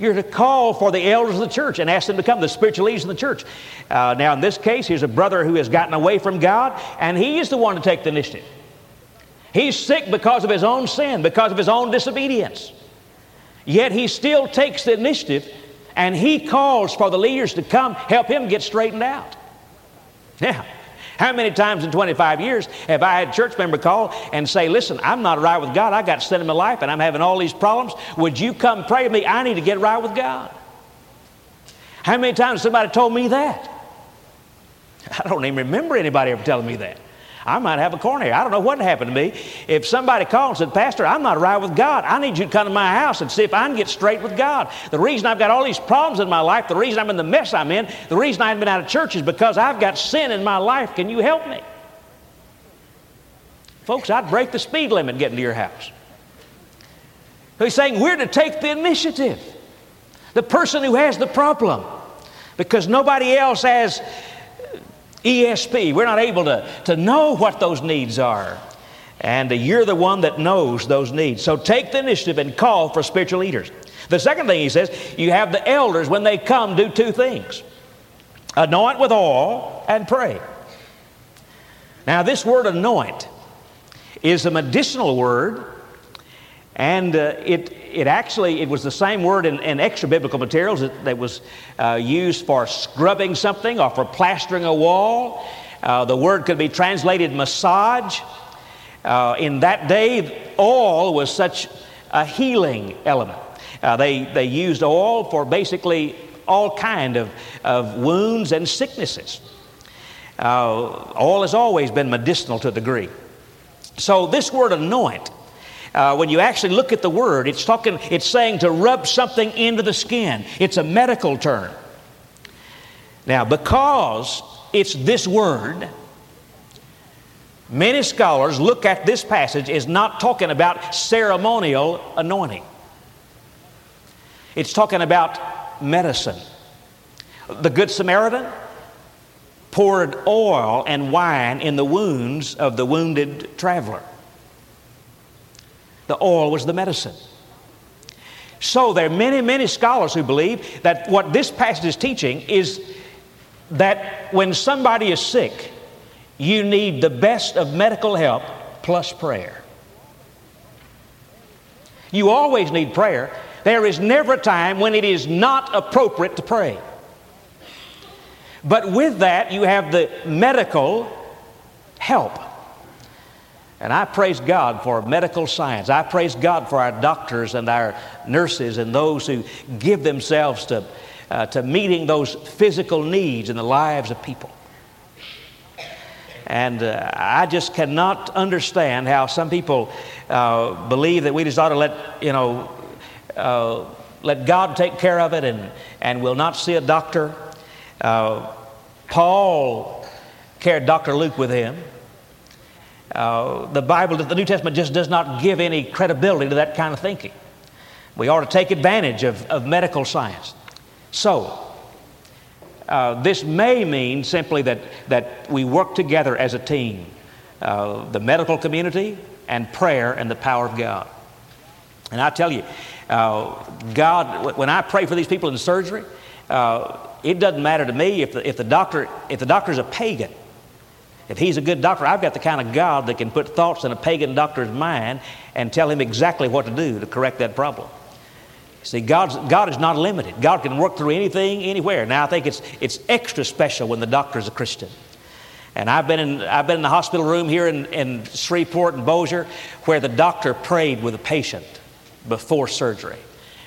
You're 0.00 0.14
to 0.14 0.22
call 0.22 0.72
for 0.72 0.90
the 0.90 1.10
elders 1.10 1.34
of 1.34 1.40
the 1.40 1.46
church 1.46 1.78
and 1.78 1.88
ask 1.90 2.06
them 2.06 2.16
to 2.16 2.22
come, 2.22 2.40
the 2.40 2.48
spiritual 2.48 2.86
leaders 2.86 3.04
of 3.04 3.08
the 3.08 3.14
church. 3.14 3.44
Uh, 3.90 4.14
now, 4.18 4.32
in 4.32 4.40
this 4.40 4.56
case, 4.58 4.86
here's 4.86 5.02
a 5.02 5.08
brother 5.08 5.44
who 5.44 5.56
has 5.56 5.68
gotten 5.68 5.92
away 5.92 6.18
from 6.18 6.38
God, 6.40 6.80
and 6.98 7.18
he 7.18 7.38
is 7.38 7.50
the 7.50 7.58
one 7.58 7.76
to 7.76 7.82
take 7.82 8.02
the 8.02 8.08
initiative. 8.08 8.44
He's 9.52 9.76
sick 9.76 10.10
because 10.10 10.42
of 10.42 10.50
his 10.50 10.64
own 10.64 10.86
sin, 10.86 11.20
because 11.20 11.52
of 11.52 11.58
his 11.58 11.68
own 11.68 11.90
disobedience. 11.90 12.72
Yet 13.66 13.92
he 13.92 14.08
still 14.08 14.48
takes 14.48 14.84
the 14.84 14.94
initiative 14.94 15.46
and 15.96 16.16
he 16.16 16.46
calls 16.46 16.94
for 16.94 17.10
the 17.10 17.18
leaders 17.18 17.54
to 17.54 17.62
come 17.62 17.94
help 17.94 18.26
him 18.26 18.48
get 18.48 18.62
straightened 18.62 19.02
out. 19.02 19.36
Now, 20.40 20.64
how 21.20 21.34
many 21.34 21.50
times 21.50 21.84
in 21.84 21.90
25 21.90 22.40
years 22.40 22.64
have 22.88 23.02
I 23.02 23.18
had 23.20 23.28
a 23.28 23.32
church 23.32 23.58
member 23.58 23.76
call 23.76 24.14
and 24.32 24.48
say, 24.48 24.70
Listen, 24.70 24.98
I'm 25.02 25.20
not 25.20 25.38
right 25.38 25.58
with 25.58 25.74
God. 25.74 25.92
I 25.92 26.00
got 26.00 26.22
sin 26.22 26.40
in 26.40 26.46
my 26.46 26.54
life 26.54 26.80
and 26.80 26.90
I'm 26.90 26.98
having 26.98 27.20
all 27.20 27.36
these 27.36 27.52
problems. 27.52 27.92
Would 28.16 28.40
you 28.40 28.54
come 28.54 28.86
pray 28.86 29.02
with 29.02 29.12
me? 29.12 29.26
I 29.26 29.42
need 29.42 29.56
to 29.56 29.60
get 29.60 29.78
right 29.80 30.02
with 30.02 30.14
God. 30.14 30.50
How 32.02 32.16
many 32.16 32.32
times 32.32 32.62
somebody 32.62 32.88
told 32.88 33.12
me 33.12 33.28
that? 33.28 33.70
I 35.22 35.28
don't 35.28 35.44
even 35.44 35.58
remember 35.58 35.94
anybody 35.94 36.30
ever 36.30 36.42
telling 36.42 36.66
me 36.66 36.76
that. 36.76 36.98
I 37.50 37.58
might 37.58 37.78
have 37.78 37.92
a 37.94 37.98
coronary. 37.98 38.32
I 38.32 38.42
don't 38.42 38.52
know 38.52 38.60
what 38.60 38.78
happened 38.80 39.10
to 39.10 39.14
me. 39.14 39.32
If 39.66 39.86
somebody 39.86 40.24
called 40.24 40.50
and 40.50 40.58
said, 40.58 40.74
Pastor, 40.74 41.04
I'm 41.04 41.22
not 41.22 41.38
right 41.38 41.56
with 41.56 41.76
God. 41.76 42.04
I 42.04 42.18
need 42.18 42.38
you 42.38 42.44
to 42.44 42.50
come 42.50 42.66
to 42.66 42.72
my 42.72 42.94
house 42.94 43.20
and 43.20 43.30
see 43.30 43.42
if 43.42 43.52
I 43.52 43.66
can 43.66 43.76
get 43.76 43.88
straight 43.88 44.22
with 44.22 44.36
God. 44.36 44.70
The 44.90 44.98
reason 44.98 45.26
I've 45.26 45.38
got 45.38 45.50
all 45.50 45.64
these 45.64 45.78
problems 45.78 46.20
in 46.20 46.28
my 46.28 46.40
life, 46.40 46.68
the 46.68 46.76
reason 46.76 47.00
I'm 47.00 47.10
in 47.10 47.16
the 47.16 47.24
mess 47.24 47.52
I'm 47.52 47.70
in, 47.70 47.88
the 48.08 48.16
reason 48.16 48.42
I 48.42 48.48
haven't 48.48 48.60
been 48.60 48.68
out 48.68 48.80
of 48.80 48.88
church 48.88 49.16
is 49.16 49.22
because 49.22 49.58
I've 49.58 49.80
got 49.80 49.98
sin 49.98 50.30
in 50.30 50.44
my 50.44 50.58
life. 50.58 50.94
Can 50.94 51.08
you 51.08 51.18
help 51.18 51.48
me? 51.48 51.60
Folks, 53.84 54.08
I'd 54.10 54.30
break 54.30 54.52
the 54.52 54.58
speed 54.58 54.92
limit 54.92 55.18
getting 55.18 55.36
to 55.36 55.42
your 55.42 55.54
house. 55.54 55.90
He's 57.58 57.74
saying 57.74 58.00
we're 58.00 58.16
to 58.16 58.26
take 58.26 58.60
the 58.60 58.70
initiative. 58.70 59.38
The 60.34 60.42
person 60.42 60.82
who 60.84 60.94
has 60.94 61.18
the 61.18 61.26
problem. 61.26 61.84
Because 62.56 62.86
nobody 62.86 63.36
else 63.36 63.62
has 63.62 64.00
ESP. 65.24 65.92
We're 65.92 66.06
not 66.06 66.18
able 66.18 66.44
to, 66.46 66.68
to 66.86 66.96
know 66.96 67.36
what 67.36 67.60
those 67.60 67.82
needs 67.82 68.18
are. 68.18 68.58
And 69.20 69.50
you're 69.50 69.84
the 69.84 69.94
one 69.94 70.22
that 70.22 70.38
knows 70.38 70.86
those 70.86 71.12
needs. 71.12 71.42
So 71.42 71.56
take 71.56 71.92
the 71.92 71.98
initiative 71.98 72.38
and 72.38 72.56
call 72.56 72.88
for 72.88 73.02
spiritual 73.02 73.40
leaders. 73.40 73.70
The 74.08 74.18
second 74.18 74.46
thing 74.46 74.60
he 74.60 74.68
says, 74.70 74.90
you 75.18 75.30
have 75.30 75.52
the 75.52 75.66
elders, 75.68 76.08
when 76.08 76.22
they 76.22 76.38
come, 76.38 76.74
do 76.76 76.88
two 76.88 77.12
things 77.12 77.62
anoint 78.56 78.98
with 78.98 79.12
oil 79.12 79.84
and 79.88 80.08
pray. 80.08 80.40
Now, 82.06 82.22
this 82.22 82.44
word 82.44 82.66
anoint 82.66 83.28
is 84.22 84.46
a 84.46 84.50
medicinal 84.50 85.16
word, 85.16 85.64
and 86.74 87.14
uh, 87.14 87.34
it, 87.44 87.72
it 87.92 88.06
actually, 88.06 88.60
it 88.60 88.68
was 88.68 88.82
the 88.82 88.90
same 88.90 89.22
word 89.22 89.46
in, 89.46 89.60
in 89.60 89.80
extra 89.80 90.08
biblical 90.08 90.38
materials 90.38 90.80
that, 90.80 91.04
that 91.04 91.18
was 91.18 91.40
uh, 91.78 91.98
used 92.00 92.46
for 92.46 92.66
scrubbing 92.66 93.34
something 93.34 93.80
or 93.80 93.90
for 93.90 94.04
plastering 94.04 94.64
a 94.64 94.74
wall. 94.74 95.46
Uh, 95.82 96.04
the 96.04 96.16
word 96.16 96.46
could 96.46 96.58
be 96.58 96.68
translated 96.68 97.32
massage. 97.32 98.20
Uh, 99.04 99.34
in 99.38 99.60
that 99.60 99.88
day, 99.88 100.52
oil 100.58 101.14
was 101.14 101.34
such 101.34 101.68
a 102.10 102.24
healing 102.24 102.96
element. 103.04 103.38
Uh, 103.82 103.96
they, 103.96 104.24
they 104.24 104.44
used 104.44 104.82
oil 104.82 105.24
for 105.24 105.44
basically 105.44 106.16
all 106.46 106.76
kind 106.76 107.16
of, 107.16 107.30
of 107.64 107.96
wounds 107.96 108.52
and 108.52 108.68
sicknesses. 108.68 109.40
Uh, 110.38 111.12
oil 111.20 111.42
has 111.42 111.54
always 111.54 111.90
been 111.90 112.10
medicinal 112.10 112.58
to 112.58 112.68
a 112.68 112.72
degree. 112.72 113.08
So 113.96 114.26
this 114.26 114.52
word 114.52 114.72
anoint 114.72 115.30
uh, 115.94 116.16
when 116.16 116.28
you 116.28 116.40
actually 116.40 116.74
look 116.74 116.92
at 116.92 117.02
the 117.02 117.10
word, 117.10 117.48
it's 117.48 117.64
talking, 117.64 117.98
it's 118.10 118.26
saying 118.26 118.60
to 118.60 118.70
rub 118.70 119.06
something 119.06 119.50
into 119.52 119.82
the 119.82 119.92
skin. 119.92 120.44
It's 120.58 120.76
a 120.76 120.84
medical 120.84 121.36
term. 121.36 121.72
Now, 123.26 123.44
because 123.44 124.42
it's 124.72 124.94
this 124.94 125.26
word, 125.26 125.88
many 127.68 128.02
scholars 128.02 128.60
look 128.60 128.84
at 128.84 129.04
this 129.04 129.24
passage 129.24 129.68
as 129.68 129.88
not 129.88 130.20
talking 130.20 130.50
about 130.50 130.94
ceremonial 130.94 132.00
anointing. 132.16 132.64
It's 134.54 134.72
talking 134.72 135.00
about 135.00 135.82
medicine. 135.82 136.40
The 137.48 137.70
Good 137.70 137.90
Samaritan 137.90 138.50
poured 139.70 140.16
oil 140.26 140.84
and 140.86 141.12
wine 141.12 141.60
in 141.60 141.76
the 141.76 141.84
wounds 141.84 142.54
of 142.54 142.76
the 142.76 142.84
wounded 142.84 143.56
traveler. 143.58 144.02
The 146.10 146.18
oil 146.20 146.50
was 146.50 146.66
the 146.66 146.72
medicine. 146.72 147.14
So 148.58 148.92
there 148.92 149.06
are 149.06 149.16
many, 149.16 149.40
many 149.42 149.68
scholars 149.68 150.12
who 150.12 150.24
believe 150.24 150.82
that 150.82 151.08
what 151.08 151.32
this 151.32 151.52
passage 151.52 151.84
is 151.84 151.94
teaching 151.94 152.40
is 152.40 152.82
that 153.70 154.34
when 154.34 154.52
somebody 154.52 155.12
is 155.12 155.24
sick, 155.24 155.70
you 156.36 156.64
need 156.64 157.00
the 157.00 157.10
best 157.10 157.56
of 157.56 157.72
medical 157.72 158.16
help 158.16 158.42
plus 158.82 159.12
prayer. 159.12 159.62
You 162.10 162.30
always 162.30 162.72
need 162.72 162.92
prayer. 162.92 163.32
There 163.62 163.86
is 163.86 164.00
never 164.00 164.32
a 164.32 164.40
time 164.40 164.80
when 164.80 164.96
it 164.96 165.04
is 165.04 165.28
not 165.28 165.72
appropriate 165.72 166.34
to 166.38 166.42
pray. 166.42 166.76
But 168.64 168.90
with 168.90 169.20
that, 169.20 169.52
you 169.52 169.62
have 169.62 169.92
the 169.92 170.10
medical 170.26 171.08
help. 172.00 172.49
And 173.80 173.94
I 173.94 174.04
praise 174.04 174.40
God 174.40 174.82
for 174.82 175.00
medical 175.00 175.46
science. 175.46 175.88
I 175.88 176.02
praise 176.02 176.34
God 176.34 176.68
for 176.68 176.78
our 176.78 176.92
doctors 176.92 177.54
and 177.54 177.66
our 177.68 177.94
nurses 178.28 178.76
and 178.76 178.94
those 178.94 179.26
who 179.26 179.42
give 179.78 180.02
themselves 180.02 180.66
to, 180.66 180.84
uh, 181.30 181.46
to 181.46 181.62
meeting 181.62 182.06
those 182.06 182.34
physical 182.34 183.02
needs 183.02 183.48
in 183.48 183.56
the 183.56 183.64
lives 183.64 184.10
of 184.10 184.22
people. 184.22 184.50
And 186.46 186.82
uh, 186.82 187.10
I 187.14 187.46
just 187.46 187.72
cannot 187.72 188.28
understand 188.30 189.08
how 189.08 189.26
some 189.26 189.48
people 189.48 189.90
uh, 190.28 190.88
believe 190.88 191.22
that 191.24 191.32
we 191.32 191.44
just 191.44 191.58
ought 191.58 191.70
to 191.70 191.76
let, 191.76 192.22
you 192.22 192.32
know, 192.32 192.70
uh, 193.34 193.84
let 194.22 194.44
God 194.44 194.76
take 194.76 194.98
care 194.98 195.20
of 195.20 195.32
it 195.32 195.44
and, 195.44 195.70
and 196.02 196.22
will 196.22 196.34
not 196.34 196.54
see 196.54 196.74
a 196.74 196.82
doctor. 196.82 197.34
Uh, 197.98 198.52
Paul 199.06 200.06
carried 200.58 200.84
Dr. 200.84 201.14
Luke 201.14 201.38
with 201.38 201.50
him. 201.50 201.82
Uh, 203.14 203.66
the 203.72 203.82
Bible, 203.82 204.16
the 204.16 204.34
New 204.34 204.44
Testament 204.44 204.76
just 204.76 204.92
does 204.92 205.08
not 205.08 205.42
give 205.42 205.60
any 205.60 205.84
credibility 205.84 206.48
to 206.48 206.56
that 206.56 206.76
kind 206.76 206.92
of 206.92 207.00
thinking. 207.00 207.32
We 208.16 208.28
ought 208.28 208.40
to 208.40 208.46
take 208.46 208.70
advantage 208.70 209.24
of, 209.24 209.44
of 209.46 209.66
medical 209.66 210.04
science. 210.04 210.54
So, 211.10 211.66
uh, 212.88 213.22
this 213.22 213.44
may 213.44 213.84
mean 213.84 214.24
simply 214.24 214.62
that, 214.62 214.80
that 215.08 215.50
we 215.50 215.64
work 215.64 215.94
together 215.94 216.36
as 216.36 216.54
a 216.54 216.58
team 216.58 217.06
uh, 217.62 218.10
the 218.10 218.20
medical 218.20 218.56
community 218.56 219.18
and 219.46 219.70
prayer 219.72 220.12
and 220.12 220.30
the 220.30 220.34
power 220.34 220.66
of 220.66 220.78
God. 220.78 221.06
And 222.10 222.20
I 222.20 222.30
tell 222.30 222.50
you, 222.50 222.64
uh, 223.08 223.62
God, 223.92 224.56
when 224.56 224.70
I 224.70 224.80
pray 224.82 225.04
for 225.04 225.14
these 225.14 225.26
people 225.26 225.50
in 225.50 225.58
surgery, 225.58 226.04
uh, 226.48 226.96
it 227.22 227.38
doesn't 227.38 227.62
matter 227.62 227.84
to 227.84 227.92
me 227.92 228.22
if 228.22 228.32
the, 228.32 228.48
if 228.48 228.56
the 228.56 228.64
doctor 228.64 229.08
if 229.28 229.40
the 229.40 229.46
doctor 229.46 229.72
is 229.72 229.78
a 229.78 229.84
pagan 229.84 230.32
if 231.30 231.38
he's 231.38 231.56
a 231.56 231.60
good 231.60 231.80
doctor, 231.80 232.04
I've 232.04 232.20
got 232.20 232.34
the 232.34 232.40
kind 232.40 232.60
of 232.60 232.74
God 232.74 233.06
that 233.06 233.18
can 233.18 233.30
put 233.30 233.54
thoughts 233.54 233.84
in 233.84 233.92
a 233.92 233.96
pagan 233.96 234.34
doctor's 234.34 234.68
mind 234.68 235.20
and 235.54 235.72
tell 235.72 235.88
him 235.88 236.00
exactly 236.00 236.48
what 236.48 236.66
to 236.66 236.72
do 236.72 236.98
to 236.98 237.06
correct 237.06 237.38
that 237.38 237.54
problem. 237.54 237.88
See, 238.82 239.00
God's, 239.00 239.36
God 239.48 239.68
is 239.68 239.78
not 239.78 239.96
limited. 239.96 240.42
God 240.42 240.62
can 240.62 240.76
work 240.76 240.96
through 240.96 241.10
anything, 241.10 241.62
anywhere. 241.62 242.04
Now, 242.04 242.24
I 242.24 242.26
think 242.26 242.46
it's, 242.46 242.60
it's 242.80 242.98
extra 243.08 243.44
special 243.44 243.86
when 243.86 244.00
the 244.00 244.06
doctor 244.08 244.40
is 244.40 244.48
a 244.48 244.50
Christian. 244.50 244.88
And 245.76 245.88
I've 245.88 246.08
been 246.08 246.18
in, 246.18 246.40
I've 246.40 246.66
been 246.66 246.76
in 246.76 246.82
the 246.82 246.88
hospital 246.88 247.24
room 247.24 247.48
here 247.48 247.68
in, 247.68 247.86
in 247.86 248.24
Shreveport 248.24 248.94
and 248.94 249.06
Bossier 249.06 249.46
where 249.84 250.00
the 250.00 250.08
doctor 250.08 250.52
prayed 250.52 251.00
with 251.00 251.14
a 251.14 251.18
patient 251.18 251.64
before 252.28 252.66
surgery. 252.66 253.18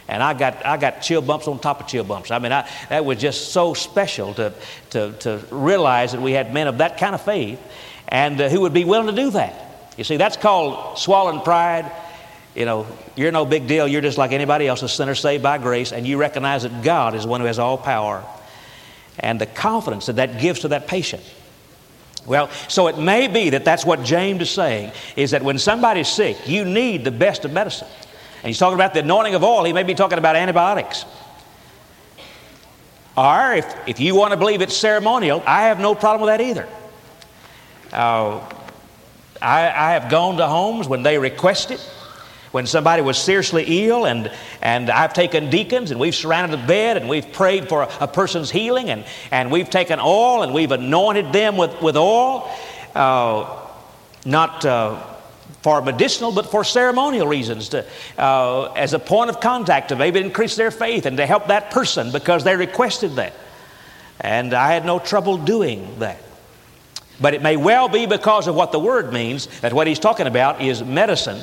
And 0.08 0.22
I 0.22 0.34
got, 0.34 0.66
I 0.66 0.78
got 0.78 1.02
chill 1.02 1.22
bumps 1.22 1.48
on 1.48 1.60
top 1.60 1.80
of 1.82 1.88
chill 1.88 2.04
bumps. 2.04 2.32
I 2.32 2.40
mean, 2.40 2.52
I, 2.52 2.70
that 2.90 3.06
was 3.06 3.20
just 3.20 3.52
so 3.52 3.74
special 3.74 4.34
to, 4.34 4.54
to, 4.92 5.14
to 5.20 5.42
realize 5.50 6.12
that 6.12 6.22
we 6.22 6.34
had 6.34 6.54
men 6.54 6.68
of 6.68 6.80
that 6.80 6.98
kind 6.98 7.16
of 7.16 7.22
faith 7.22 7.60
and 8.10 8.40
uh, 8.40 8.50
who 8.50 8.62
would 8.62 8.74
be 8.74 8.84
willing 8.84 9.08
to 9.08 9.22
do 9.22 9.32
that. 9.32 9.94
You 9.98 10.04
see, 10.04 10.18
that's 10.18 10.38
called 10.38 10.98
swallowing 10.98 11.42
pride. 11.42 11.92
You 12.56 12.66
know, 12.66 12.86
you're 13.16 13.32
no 13.32 13.46
big 13.46 13.68
deal. 13.68 13.88
You're 13.88 14.02
just 14.02 14.18
like 14.18 14.32
anybody 14.32 14.68
else, 14.68 14.84
a 14.84 14.90
sinner 14.90 15.16
saved 15.16 15.42
by 15.42 15.58
grace, 15.58 15.92
and 15.92 16.06
you 16.06 16.18
recognize 16.18 16.64
that 16.64 16.84
God 16.84 17.16
is 17.16 17.26
one 17.26 17.42
who 17.42 17.48
has 17.48 17.60
all 17.60 17.78
power. 17.78 18.24
And 19.20 19.40
the 19.40 19.46
confidence 19.46 20.08
that 20.08 20.18
that 20.18 20.40
gives 20.40 20.62
to 20.62 20.70
that 20.70 20.88
patient. 20.88 21.24
Well, 22.26 22.50
so 22.68 22.88
it 22.88 22.98
may 22.98 23.28
be 23.28 23.52
that 23.52 23.66
that's 23.66 23.86
what 23.86 24.04
James 24.04 24.42
is 24.42 24.50
saying, 24.50 24.92
is 25.16 25.32
that 25.32 25.44
when 25.44 25.58
somebody's 25.60 26.08
sick, 26.08 26.48
you 26.48 26.66
need 26.66 27.04
the 27.04 27.12
best 27.12 27.46
of 27.46 27.52
medicine. 27.52 27.88
And 28.44 28.50
he's 28.50 28.60
talking 28.60 28.76
about 28.76 28.94
the 28.94 29.00
anointing 29.00 29.36
of 29.36 29.44
oil. 29.44 29.64
He 29.64 29.72
may 29.72 29.84
be 29.84 29.94
talking 29.94 30.18
about 30.18 30.36
antibiotics. 30.36 31.06
Or 33.16 33.54
if, 33.54 33.88
if 33.88 34.02
you 34.02 34.16
want 34.16 34.32
to 34.32 34.38
believe 34.38 34.62
it's 34.62 34.76
ceremonial, 34.76 35.42
I 35.46 35.68
have 35.68 35.80
no 35.80 35.96
problem 35.96 36.28
with 36.28 36.38
that 36.38 36.42
either. 36.42 36.68
Uh, 37.94 38.40
I, 39.42 39.62
I 39.68 39.92
have 39.94 40.12
gone 40.12 40.36
to 40.38 40.48
homes 40.48 40.90
when 40.90 41.04
they 41.04 41.18
request 41.18 41.72
it, 41.72 41.80
when 42.52 42.68
somebody 42.68 43.02
was 43.02 43.18
seriously 43.18 43.86
ill, 43.88 44.06
and, 44.06 44.30
and 44.62 44.90
I've 44.90 45.14
taken 45.14 45.50
deacons 45.50 45.92
and 45.92 46.00
we've 46.00 46.14
surrounded 46.14 46.60
the 46.60 46.68
bed 46.68 46.98
and 46.98 47.08
we've 47.08 47.32
prayed 47.32 47.70
for 47.70 47.84
a, 47.84 47.90
a 48.02 48.08
person's 48.10 48.52
healing, 48.52 48.90
and, 48.90 49.06
and 49.32 49.52
we've 49.52 49.70
taken 49.70 50.02
oil 50.02 50.44
and 50.44 50.54
we've 50.54 50.72
anointed 50.72 51.32
them 51.32 51.56
with, 51.56 51.82
with 51.82 51.96
oil. 51.96 52.52
Uh, 52.94 53.60
not 54.26 54.66
uh, 54.66 55.13
for 55.64 55.82
medicinal, 55.82 56.32
but 56.34 56.52
for 56.52 56.64
ceremonial 56.64 57.26
reasons, 57.26 57.70
to, 57.70 57.86
uh, 58.18 58.72
as 58.74 58.94
a 58.94 59.00
point 59.00 59.30
of 59.30 59.40
contact 59.40 59.90
to 59.90 59.96
maybe 59.96 60.20
increase 60.20 60.58
their 60.58 60.72
faith 60.72 61.06
and 61.06 61.18
to 61.18 61.26
help 61.26 61.48
that 61.48 61.72
person 61.72 62.12
because 62.12 62.44
they 62.44 62.56
requested 62.56 63.16
that. 63.16 63.34
And 64.20 64.54
I 64.54 64.74
had 64.74 64.86
no 64.86 65.00
trouble 65.00 65.38
doing 65.38 66.00
that. 66.00 66.22
But 67.22 67.34
it 67.34 67.42
may 67.42 67.56
well 67.56 67.88
be 67.88 68.06
because 68.06 68.48
of 68.48 68.56
what 68.56 68.72
the 68.74 68.80
word 68.80 69.14
means 69.14 69.48
that 69.62 69.72
what 69.72 69.88
he's 69.88 70.00
talking 70.00 70.28
about 70.28 70.62
is 70.62 70.84
medicine 70.84 71.42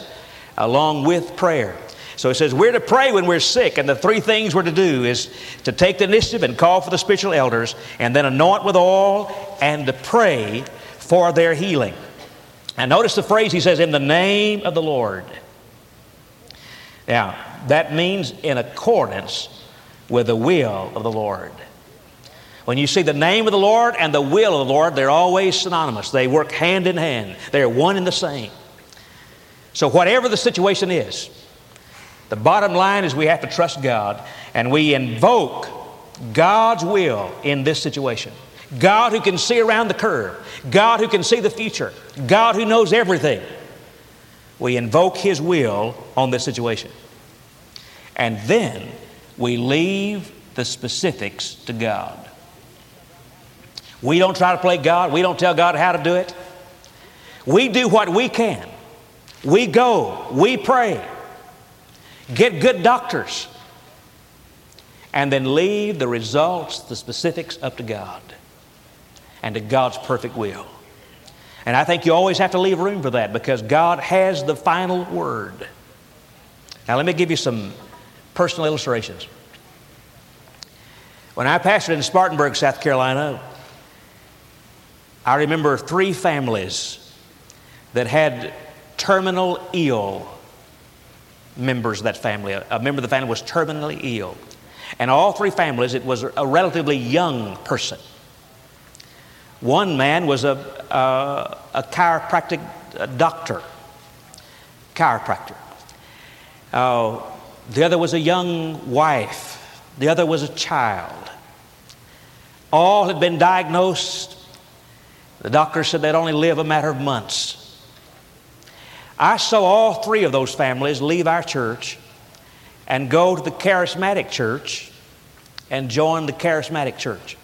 along 0.58 1.04
with 1.04 1.36
prayer. 1.36 1.76
So 2.16 2.28
he 2.28 2.34
says 2.34 2.52
we're 2.52 2.72
to 2.72 2.80
pray 2.80 3.12
when 3.12 3.24
we're 3.24 3.40
sick, 3.40 3.78
and 3.78 3.88
the 3.88 3.96
three 3.96 4.20
things 4.20 4.54
we're 4.54 4.64
to 4.64 4.72
do 4.72 5.04
is 5.04 5.30
to 5.64 5.72
take 5.72 5.96
the 5.96 6.04
initiative 6.04 6.42
and 6.42 6.58
call 6.58 6.82
for 6.82 6.90
the 6.90 6.98
spiritual 6.98 7.32
elders, 7.32 7.74
and 7.98 8.14
then 8.14 8.26
anoint 8.26 8.64
with 8.64 8.76
oil 8.76 9.56
and 9.62 9.86
to 9.86 9.94
pray 9.94 10.62
for 10.98 11.32
their 11.32 11.54
healing. 11.54 11.94
And 12.80 12.88
notice 12.88 13.14
the 13.14 13.22
phrase 13.22 13.52
he 13.52 13.60
says, 13.60 13.78
in 13.78 13.90
the 13.90 14.00
name 14.00 14.62
of 14.62 14.72
the 14.72 14.80
Lord. 14.80 15.26
Now, 17.06 17.36
that 17.68 17.92
means 17.92 18.32
in 18.42 18.56
accordance 18.56 19.50
with 20.08 20.28
the 20.28 20.34
will 20.36 20.90
of 20.96 21.02
the 21.02 21.12
Lord. 21.12 21.52
When 22.64 22.78
you 22.78 22.86
see 22.86 23.02
the 23.02 23.12
name 23.12 23.46
of 23.46 23.52
the 23.52 23.58
Lord 23.58 23.96
and 23.98 24.14
the 24.14 24.22
will 24.22 24.58
of 24.58 24.66
the 24.66 24.72
Lord, 24.72 24.96
they're 24.96 25.10
always 25.10 25.60
synonymous. 25.60 26.10
They 26.10 26.26
work 26.26 26.52
hand 26.52 26.86
in 26.86 26.96
hand, 26.96 27.36
they're 27.52 27.68
one 27.68 27.98
and 27.98 28.06
the 28.06 28.12
same. 28.12 28.50
So, 29.74 29.90
whatever 29.90 30.30
the 30.30 30.38
situation 30.38 30.90
is, 30.90 31.28
the 32.30 32.36
bottom 32.36 32.72
line 32.72 33.04
is 33.04 33.14
we 33.14 33.26
have 33.26 33.42
to 33.42 33.46
trust 33.46 33.82
God 33.82 34.26
and 34.54 34.70
we 34.70 34.94
invoke 34.94 35.68
God's 36.32 36.82
will 36.82 37.30
in 37.42 37.62
this 37.62 37.82
situation. 37.82 38.32
God 38.78 39.12
who 39.12 39.20
can 39.20 39.36
see 39.36 39.60
around 39.60 39.88
the 39.88 39.94
curve, 39.94 40.36
God 40.70 41.00
who 41.00 41.08
can 41.08 41.22
see 41.22 41.40
the 41.40 41.50
future, 41.50 41.92
God 42.26 42.54
who 42.54 42.64
knows 42.64 42.92
everything. 42.92 43.42
We 44.58 44.76
invoke 44.76 45.16
His 45.16 45.40
will 45.40 45.96
on 46.16 46.30
this 46.30 46.44
situation. 46.44 46.90
And 48.14 48.38
then 48.40 48.88
we 49.36 49.56
leave 49.56 50.30
the 50.54 50.64
specifics 50.64 51.54
to 51.66 51.72
God. 51.72 52.28
We 54.02 54.18
don't 54.18 54.36
try 54.36 54.52
to 54.52 54.58
play 54.58 54.76
God, 54.76 55.12
we 55.12 55.22
don't 55.22 55.38
tell 55.38 55.54
God 55.54 55.74
how 55.74 55.92
to 55.92 56.02
do 56.02 56.14
it. 56.14 56.34
We 57.46 57.68
do 57.68 57.88
what 57.88 58.08
we 58.08 58.28
can. 58.28 58.68
We 59.42 59.66
go, 59.66 60.28
we 60.30 60.58
pray, 60.58 61.04
get 62.32 62.60
good 62.60 62.82
doctors, 62.82 63.48
and 65.12 65.32
then 65.32 65.54
leave 65.54 65.98
the 65.98 66.06
results, 66.06 66.80
the 66.80 66.94
specifics 66.94 67.58
up 67.62 67.78
to 67.78 67.82
God 67.82 68.22
and 69.42 69.54
to 69.54 69.60
God's 69.60 69.98
perfect 69.98 70.36
will. 70.36 70.66
And 71.66 71.76
I 71.76 71.84
think 71.84 72.06
you 72.06 72.14
always 72.14 72.38
have 72.38 72.52
to 72.52 72.58
leave 72.58 72.78
room 72.78 73.02
for 73.02 73.10
that 73.10 73.32
because 73.32 73.62
God 73.62 74.00
has 74.00 74.44
the 74.44 74.56
final 74.56 75.04
word. 75.04 75.66
Now, 76.88 76.96
let 76.96 77.06
me 77.06 77.12
give 77.12 77.30
you 77.30 77.36
some 77.36 77.72
personal 78.34 78.66
illustrations. 78.66 79.26
When 81.34 81.46
I 81.46 81.58
pastored 81.58 81.94
in 81.94 82.02
Spartanburg, 82.02 82.56
South 82.56 82.80
Carolina, 82.80 83.40
I 85.24 85.36
remember 85.36 85.76
three 85.76 86.12
families 86.12 86.96
that 87.92 88.06
had 88.06 88.52
terminal 88.96 89.60
ill 89.72 90.26
members 91.56 91.98
of 91.98 92.04
that 92.04 92.16
family. 92.16 92.52
A 92.52 92.78
member 92.80 92.98
of 92.98 93.02
the 93.02 93.08
family 93.08 93.28
was 93.28 93.42
terminally 93.42 94.00
ill. 94.02 94.36
And 94.98 95.10
all 95.10 95.32
three 95.32 95.50
families, 95.50 95.94
it 95.94 96.04
was 96.04 96.22
a 96.22 96.46
relatively 96.46 96.96
young 96.96 97.56
person. 97.58 97.98
One 99.60 99.96
man 99.96 100.26
was 100.26 100.44
a, 100.44 100.52
a, 101.74 101.82
chiropractic 101.82 102.60
doctor, 103.18 103.62
chiropractor. 104.94 105.54
Uh, 106.72 107.20
the 107.70 107.84
other 107.84 107.98
was 107.98 108.14
a 108.14 108.18
young 108.18 108.90
wife. 108.90 109.58
The 109.98 110.08
other 110.08 110.24
was 110.24 110.42
a 110.42 110.48
child. 110.48 111.30
All 112.72 113.06
had 113.06 113.20
been 113.20 113.38
diagnosed. 113.38 114.36
The 115.40 115.50
doctor 115.50 115.84
said 115.84 116.00
they'd 116.00 116.14
only 116.14 116.32
live 116.32 116.58
a 116.58 116.64
matter 116.64 116.88
of 116.88 117.00
months. 117.00 117.56
I 119.18 119.36
saw 119.36 119.62
all 119.62 120.02
three 120.02 120.24
of 120.24 120.32
those 120.32 120.54
families 120.54 121.02
leave 121.02 121.26
our 121.26 121.42
church 121.42 121.98
and 122.86 123.10
go 123.10 123.36
to 123.36 123.42
the 123.42 123.50
charismatic 123.50 124.30
church 124.30 124.90
and 125.70 125.90
join 125.90 126.24
the 126.24 126.32
charismatic 126.32 126.96
church. 126.96 127.36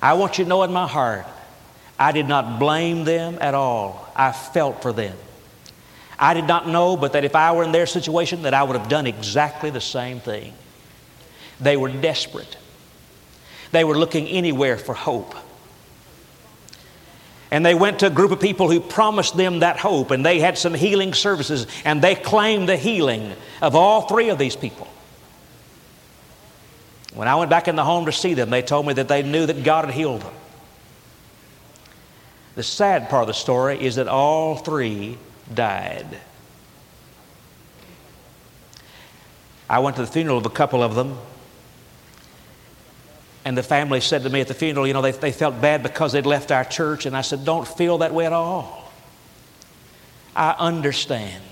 I 0.00 0.14
want 0.14 0.38
you 0.38 0.44
to 0.44 0.48
know 0.48 0.62
in 0.62 0.72
my 0.72 0.86
heart, 0.86 1.26
I 1.98 2.12
did 2.12 2.28
not 2.28 2.58
blame 2.58 3.04
them 3.04 3.38
at 3.40 3.54
all. 3.54 4.10
I 4.14 4.32
felt 4.32 4.82
for 4.82 4.92
them. 4.92 5.16
I 6.18 6.34
did 6.34 6.46
not 6.46 6.68
know, 6.68 6.96
but 6.96 7.12
that 7.12 7.24
if 7.24 7.34
I 7.34 7.52
were 7.52 7.64
in 7.64 7.72
their 7.72 7.86
situation, 7.86 8.42
that 8.42 8.54
I 8.54 8.62
would 8.62 8.76
have 8.76 8.88
done 8.88 9.06
exactly 9.06 9.70
the 9.70 9.80
same 9.80 10.20
thing. 10.20 10.54
They 11.60 11.76
were 11.76 11.88
desperate. 11.88 12.56
They 13.72 13.84
were 13.84 13.96
looking 13.96 14.26
anywhere 14.28 14.78
for 14.78 14.94
hope. 14.94 15.34
And 17.50 17.64
they 17.64 17.74
went 17.74 18.00
to 18.00 18.06
a 18.06 18.10
group 18.10 18.32
of 18.32 18.40
people 18.40 18.70
who 18.70 18.80
promised 18.80 19.36
them 19.36 19.60
that 19.60 19.78
hope, 19.78 20.10
and 20.10 20.24
they 20.24 20.40
had 20.40 20.58
some 20.58 20.74
healing 20.74 21.14
services, 21.14 21.66
and 21.84 22.02
they 22.02 22.14
claimed 22.14 22.68
the 22.68 22.76
healing 22.76 23.34
of 23.62 23.74
all 23.76 24.02
three 24.02 24.30
of 24.30 24.38
these 24.38 24.56
people. 24.56 24.88
When 27.16 27.28
I 27.28 27.34
went 27.34 27.48
back 27.48 27.66
in 27.66 27.76
the 27.76 27.84
home 27.84 28.04
to 28.04 28.12
see 28.12 28.34
them, 28.34 28.50
they 28.50 28.60
told 28.60 28.86
me 28.86 28.92
that 28.92 29.08
they 29.08 29.22
knew 29.22 29.46
that 29.46 29.64
God 29.64 29.86
had 29.86 29.94
healed 29.94 30.20
them. 30.20 30.34
The 32.56 32.62
sad 32.62 33.08
part 33.08 33.22
of 33.22 33.28
the 33.28 33.34
story 33.34 33.82
is 33.82 33.96
that 33.96 34.06
all 34.06 34.56
three 34.56 35.16
died. 35.52 36.20
I 39.68 39.78
went 39.78 39.96
to 39.96 40.02
the 40.02 40.08
funeral 40.08 40.36
of 40.36 40.44
a 40.44 40.50
couple 40.50 40.82
of 40.82 40.94
them, 40.94 41.16
and 43.46 43.56
the 43.56 43.62
family 43.62 44.02
said 44.02 44.22
to 44.24 44.28
me 44.28 44.42
at 44.42 44.48
the 44.48 44.54
funeral, 44.54 44.86
you 44.86 44.92
know, 44.92 45.00
they, 45.00 45.12
they 45.12 45.32
felt 45.32 45.58
bad 45.58 45.82
because 45.82 46.12
they'd 46.12 46.26
left 46.26 46.52
our 46.52 46.64
church. 46.64 47.06
And 47.06 47.16
I 47.16 47.22
said, 47.22 47.46
don't 47.46 47.66
feel 47.66 47.98
that 47.98 48.12
way 48.12 48.26
at 48.26 48.34
all. 48.34 48.92
I 50.34 50.54
understand. 50.58 51.42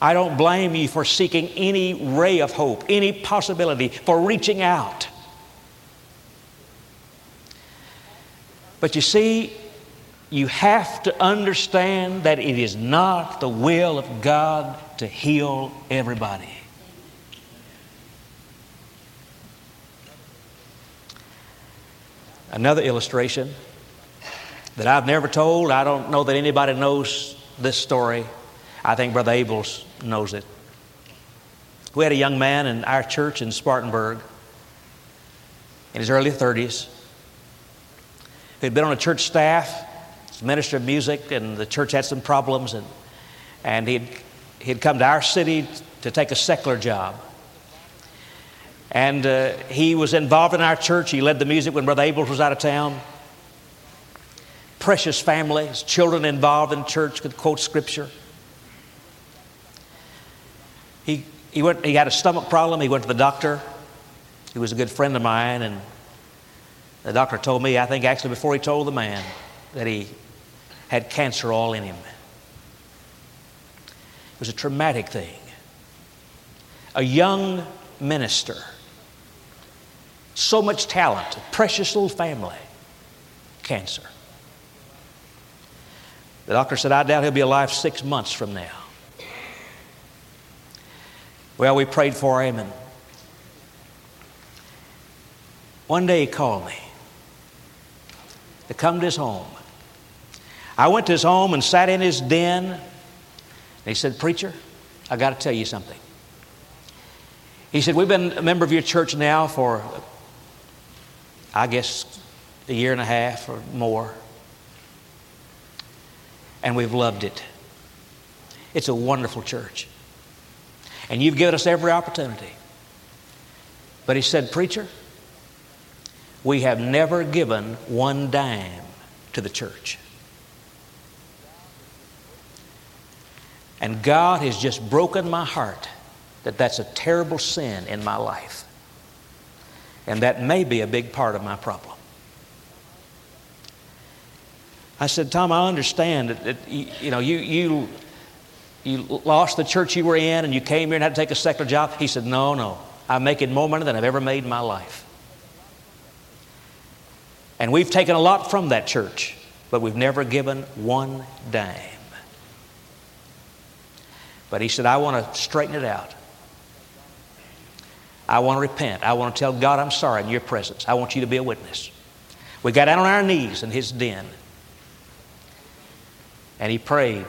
I 0.00 0.12
don't 0.12 0.36
blame 0.36 0.74
you 0.74 0.86
for 0.86 1.04
seeking 1.04 1.48
any 1.48 1.94
ray 1.94 2.40
of 2.40 2.52
hope, 2.52 2.84
any 2.88 3.12
possibility, 3.12 3.88
for 3.88 4.20
reaching 4.20 4.62
out. 4.62 5.08
But 8.80 8.94
you 8.94 9.00
see, 9.00 9.52
you 10.30 10.46
have 10.46 11.02
to 11.02 11.22
understand 11.22 12.22
that 12.24 12.38
it 12.38 12.58
is 12.58 12.76
not 12.76 13.40
the 13.40 13.48
will 13.48 13.98
of 13.98 14.22
God 14.22 14.78
to 14.98 15.06
heal 15.06 15.72
everybody. 15.90 16.50
Another 22.52 22.82
illustration 22.82 23.52
that 24.76 24.86
I've 24.86 25.06
never 25.06 25.26
told, 25.28 25.72
I 25.72 25.82
don't 25.82 26.10
know 26.10 26.22
that 26.24 26.36
anybody 26.36 26.72
knows 26.72 27.36
this 27.58 27.76
story. 27.76 28.24
I 28.88 28.94
think 28.94 29.12
Brother 29.12 29.32
Abels 29.32 29.84
knows 30.02 30.32
it. 30.32 30.46
We 31.94 32.04
had 32.04 32.12
a 32.12 32.16
young 32.16 32.38
man 32.38 32.66
in 32.66 32.84
our 32.84 33.02
church 33.02 33.42
in 33.42 33.52
Spartanburg 33.52 34.16
in 35.92 36.00
his 36.00 36.08
early 36.08 36.30
30s. 36.30 36.88
He'd 38.62 38.72
been 38.72 38.84
on 38.84 38.92
a 38.92 38.96
church 38.96 39.24
staff, 39.24 40.42
minister 40.42 40.78
of 40.78 40.86
music, 40.86 41.30
and 41.32 41.58
the 41.58 41.66
church 41.66 41.92
had 41.92 42.06
some 42.06 42.22
problems, 42.22 42.72
and, 42.72 42.86
and 43.62 43.86
he'd, 43.86 44.08
he'd 44.58 44.80
come 44.80 44.98
to 45.00 45.04
our 45.04 45.20
city 45.20 45.68
to 46.00 46.10
take 46.10 46.30
a 46.30 46.34
secular 46.34 46.78
job. 46.78 47.14
And 48.90 49.26
uh, 49.26 49.52
he 49.68 49.96
was 49.96 50.14
involved 50.14 50.54
in 50.54 50.62
our 50.62 50.76
church. 50.76 51.10
He 51.10 51.20
led 51.20 51.38
the 51.38 51.44
music 51.44 51.74
when 51.74 51.84
Brother 51.84 52.04
Abels 52.04 52.30
was 52.30 52.40
out 52.40 52.52
of 52.52 52.58
town. 52.58 52.98
Precious 54.78 55.20
families, 55.20 55.82
children 55.82 56.24
involved 56.24 56.72
in 56.72 56.86
church 56.86 57.20
could 57.20 57.36
quote 57.36 57.60
scripture. 57.60 58.08
He, 61.50 61.62
went, 61.62 61.84
he 61.84 61.94
had 61.94 62.06
a 62.06 62.10
stomach 62.10 62.48
problem. 62.50 62.80
He 62.80 62.88
went 62.88 63.04
to 63.04 63.08
the 63.08 63.14
doctor. 63.14 63.60
He 64.52 64.58
was 64.58 64.72
a 64.72 64.74
good 64.74 64.90
friend 64.90 65.16
of 65.16 65.22
mine. 65.22 65.62
And 65.62 65.80
the 67.02 67.12
doctor 67.12 67.38
told 67.38 67.62
me, 67.62 67.78
I 67.78 67.86
think 67.86 68.04
actually 68.04 68.30
before 68.30 68.52
he 68.54 68.60
told 68.60 68.86
the 68.86 68.92
man, 68.92 69.24
that 69.74 69.86
he 69.86 70.08
had 70.88 71.10
cancer 71.10 71.52
all 71.52 71.72
in 71.74 71.82
him. 71.82 71.96
It 73.86 74.40
was 74.40 74.48
a 74.48 74.54
traumatic 74.54 75.08
thing. 75.08 75.40
A 76.94 77.02
young 77.02 77.66
minister 78.00 78.56
So 80.34 80.62
much 80.62 80.86
talent, 80.86 81.36
a 81.36 81.40
precious 81.50 81.96
little 81.96 82.08
family. 82.08 82.54
Cancer. 83.64 84.02
The 86.46 86.52
doctor 86.52 86.76
said, 86.76 86.92
I 86.92 87.02
doubt 87.02 87.24
he'll 87.24 87.32
be 87.32 87.40
alive 87.40 87.72
six 87.72 88.04
months 88.04 88.32
from 88.32 88.54
now. 88.54 88.70
Well, 91.58 91.74
we 91.74 91.84
prayed 91.84 92.14
for 92.14 92.40
him, 92.40 92.60
and 92.60 92.72
one 95.88 96.06
day 96.06 96.20
he 96.20 96.26
called 96.28 96.66
me 96.66 96.78
to 98.68 98.74
come 98.74 99.00
to 99.00 99.06
his 99.06 99.16
home. 99.16 99.46
I 100.76 100.86
went 100.86 101.06
to 101.06 101.12
his 101.12 101.24
home 101.24 101.54
and 101.54 101.64
sat 101.64 101.88
in 101.88 102.00
his 102.00 102.20
den. 102.20 102.64
And 102.66 102.80
he 103.84 103.94
said, 103.94 104.18
Preacher, 104.18 104.52
I 105.10 105.16
got 105.16 105.30
to 105.30 105.36
tell 105.36 105.52
you 105.52 105.64
something. 105.64 105.98
He 107.72 107.80
said, 107.80 107.96
We've 107.96 108.06
been 108.06 108.32
a 108.32 108.42
member 108.42 108.64
of 108.64 108.70
your 108.70 108.82
church 108.82 109.16
now 109.16 109.48
for, 109.48 109.82
I 111.52 111.66
guess, 111.66 112.20
a 112.68 112.72
year 112.72 112.92
and 112.92 113.00
a 113.00 113.04
half 113.04 113.48
or 113.48 113.60
more. 113.74 114.14
And 116.62 116.76
we've 116.76 116.94
loved 116.94 117.24
it. 117.24 117.42
It's 118.74 118.88
a 118.88 118.94
wonderful 118.94 119.42
church. 119.42 119.88
And 121.10 121.22
you've 121.22 121.36
given 121.36 121.54
us 121.54 121.66
every 121.66 121.90
opportunity. 121.90 122.52
But 124.06 124.16
he 124.16 124.22
said, 124.22 124.52
Preacher, 124.52 124.86
we 126.44 126.62
have 126.62 126.80
never 126.80 127.24
given 127.24 127.74
one 127.86 128.30
dime 128.30 128.82
to 129.32 129.40
the 129.40 129.48
church. 129.48 129.98
And 133.80 134.02
God 134.02 134.42
has 134.42 134.58
just 134.58 134.88
broken 134.90 135.30
my 135.30 135.44
heart 135.44 135.88
that 136.44 136.58
that's 136.58 136.78
a 136.78 136.84
terrible 136.84 137.38
sin 137.38 137.86
in 137.86 138.02
my 138.04 138.16
life. 138.16 138.64
And 140.06 140.22
that 140.22 140.42
may 140.42 140.64
be 140.64 140.80
a 140.80 140.86
big 140.86 141.12
part 141.12 141.36
of 141.36 141.44
my 141.44 141.56
problem. 141.56 141.94
I 145.00 145.06
said, 145.06 145.30
Tom, 145.30 145.52
I 145.52 145.68
understand 145.68 146.30
that, 146.30 146.44
that 146.44 146.68
you, 146.68 146.86
you, 147.00 147.10
know, 147.10 147.20
you, 147.20 147.36
you, 147.36 147.88
you 148.88 149.20
lost 149.24 149.56
the 149.56 149.64
church 149.64 149.96
you 149.96 150.04
were 150.04 150.16
in 150.16 150.44
and 150.44 150.54
you 150.54 150.60
came 150.60 150.88
here 150.88 150.96
and 150.96 151.02
had 151.02 151.14
to 151.14 151.20
take 151.20 151.30
a 151.30 151.34
secular 151.34 151.68
job. 151.68 151.92
He 151.98 152.06
said, 152.06 152.24
No, 152.24 152.54
no. 152.54 152.78
I'm 153.08 153.24
making 153.24 153.52
more 153.52 153.68
money 153.68 153.84
than 153.84 153.96
I've 153.96 154.04
ever 154.04 154.20
made 154.20 154.44
in 154.44 154.50
my 154.50 154.60
life. 154.60 155.04
And 157.58 157.72
we've 157.72 157.90
taken 157.90 158.14
a 158.14 158.20
lot 158.20 158.50
from 158.50 158.68
that 158.68 158.86
church, 158.86 159.34
but 159.70 159.80
we've 159.80 159.96
never 159.96 160.24
given 160.24 160.62
one 160.76 161.24
dime. 161.50 161.74
But 164.50 164.60
he 164.60 164.68
said, 164.68 164.86
I 164.86 164.98
want 164.98 165.24
to 165.24 165.40
straighten 165.40 165.74
it 165.74 165.84
out. 165.84 166.14
I 168.28 168.40
want 168.40 168.58
to 168.58 168.60
repent. 168.60 169.02
I 169.02 169.14
want 169.14 169.34
to 169.34 169.38
tell 169.38 169.52
God 169.52 169.78
I'm 169.78 169.90
sorry 169.90 170.22
in 170.22 170.28
your 170.28 170.40
presence. 170.40 170.86
I 170.86 170.94
want 170.94 171.14
you 171.14 171.22
to 171.22 171.26
be 171.26 171.38
a 171.38 171.42
witness. 171.42 171.90
We 172.62 172.72
got 172.72 172.86
down 172.86 172.98
on 172.98 173.06
our 173.06 173.22
knees 173.22 173.62
in 173.62 173.70
his 173.70 173.90
den. 173.90 174.26
And 176.60 176.70
he 176.70 176.78
prayed, 176.78 177.24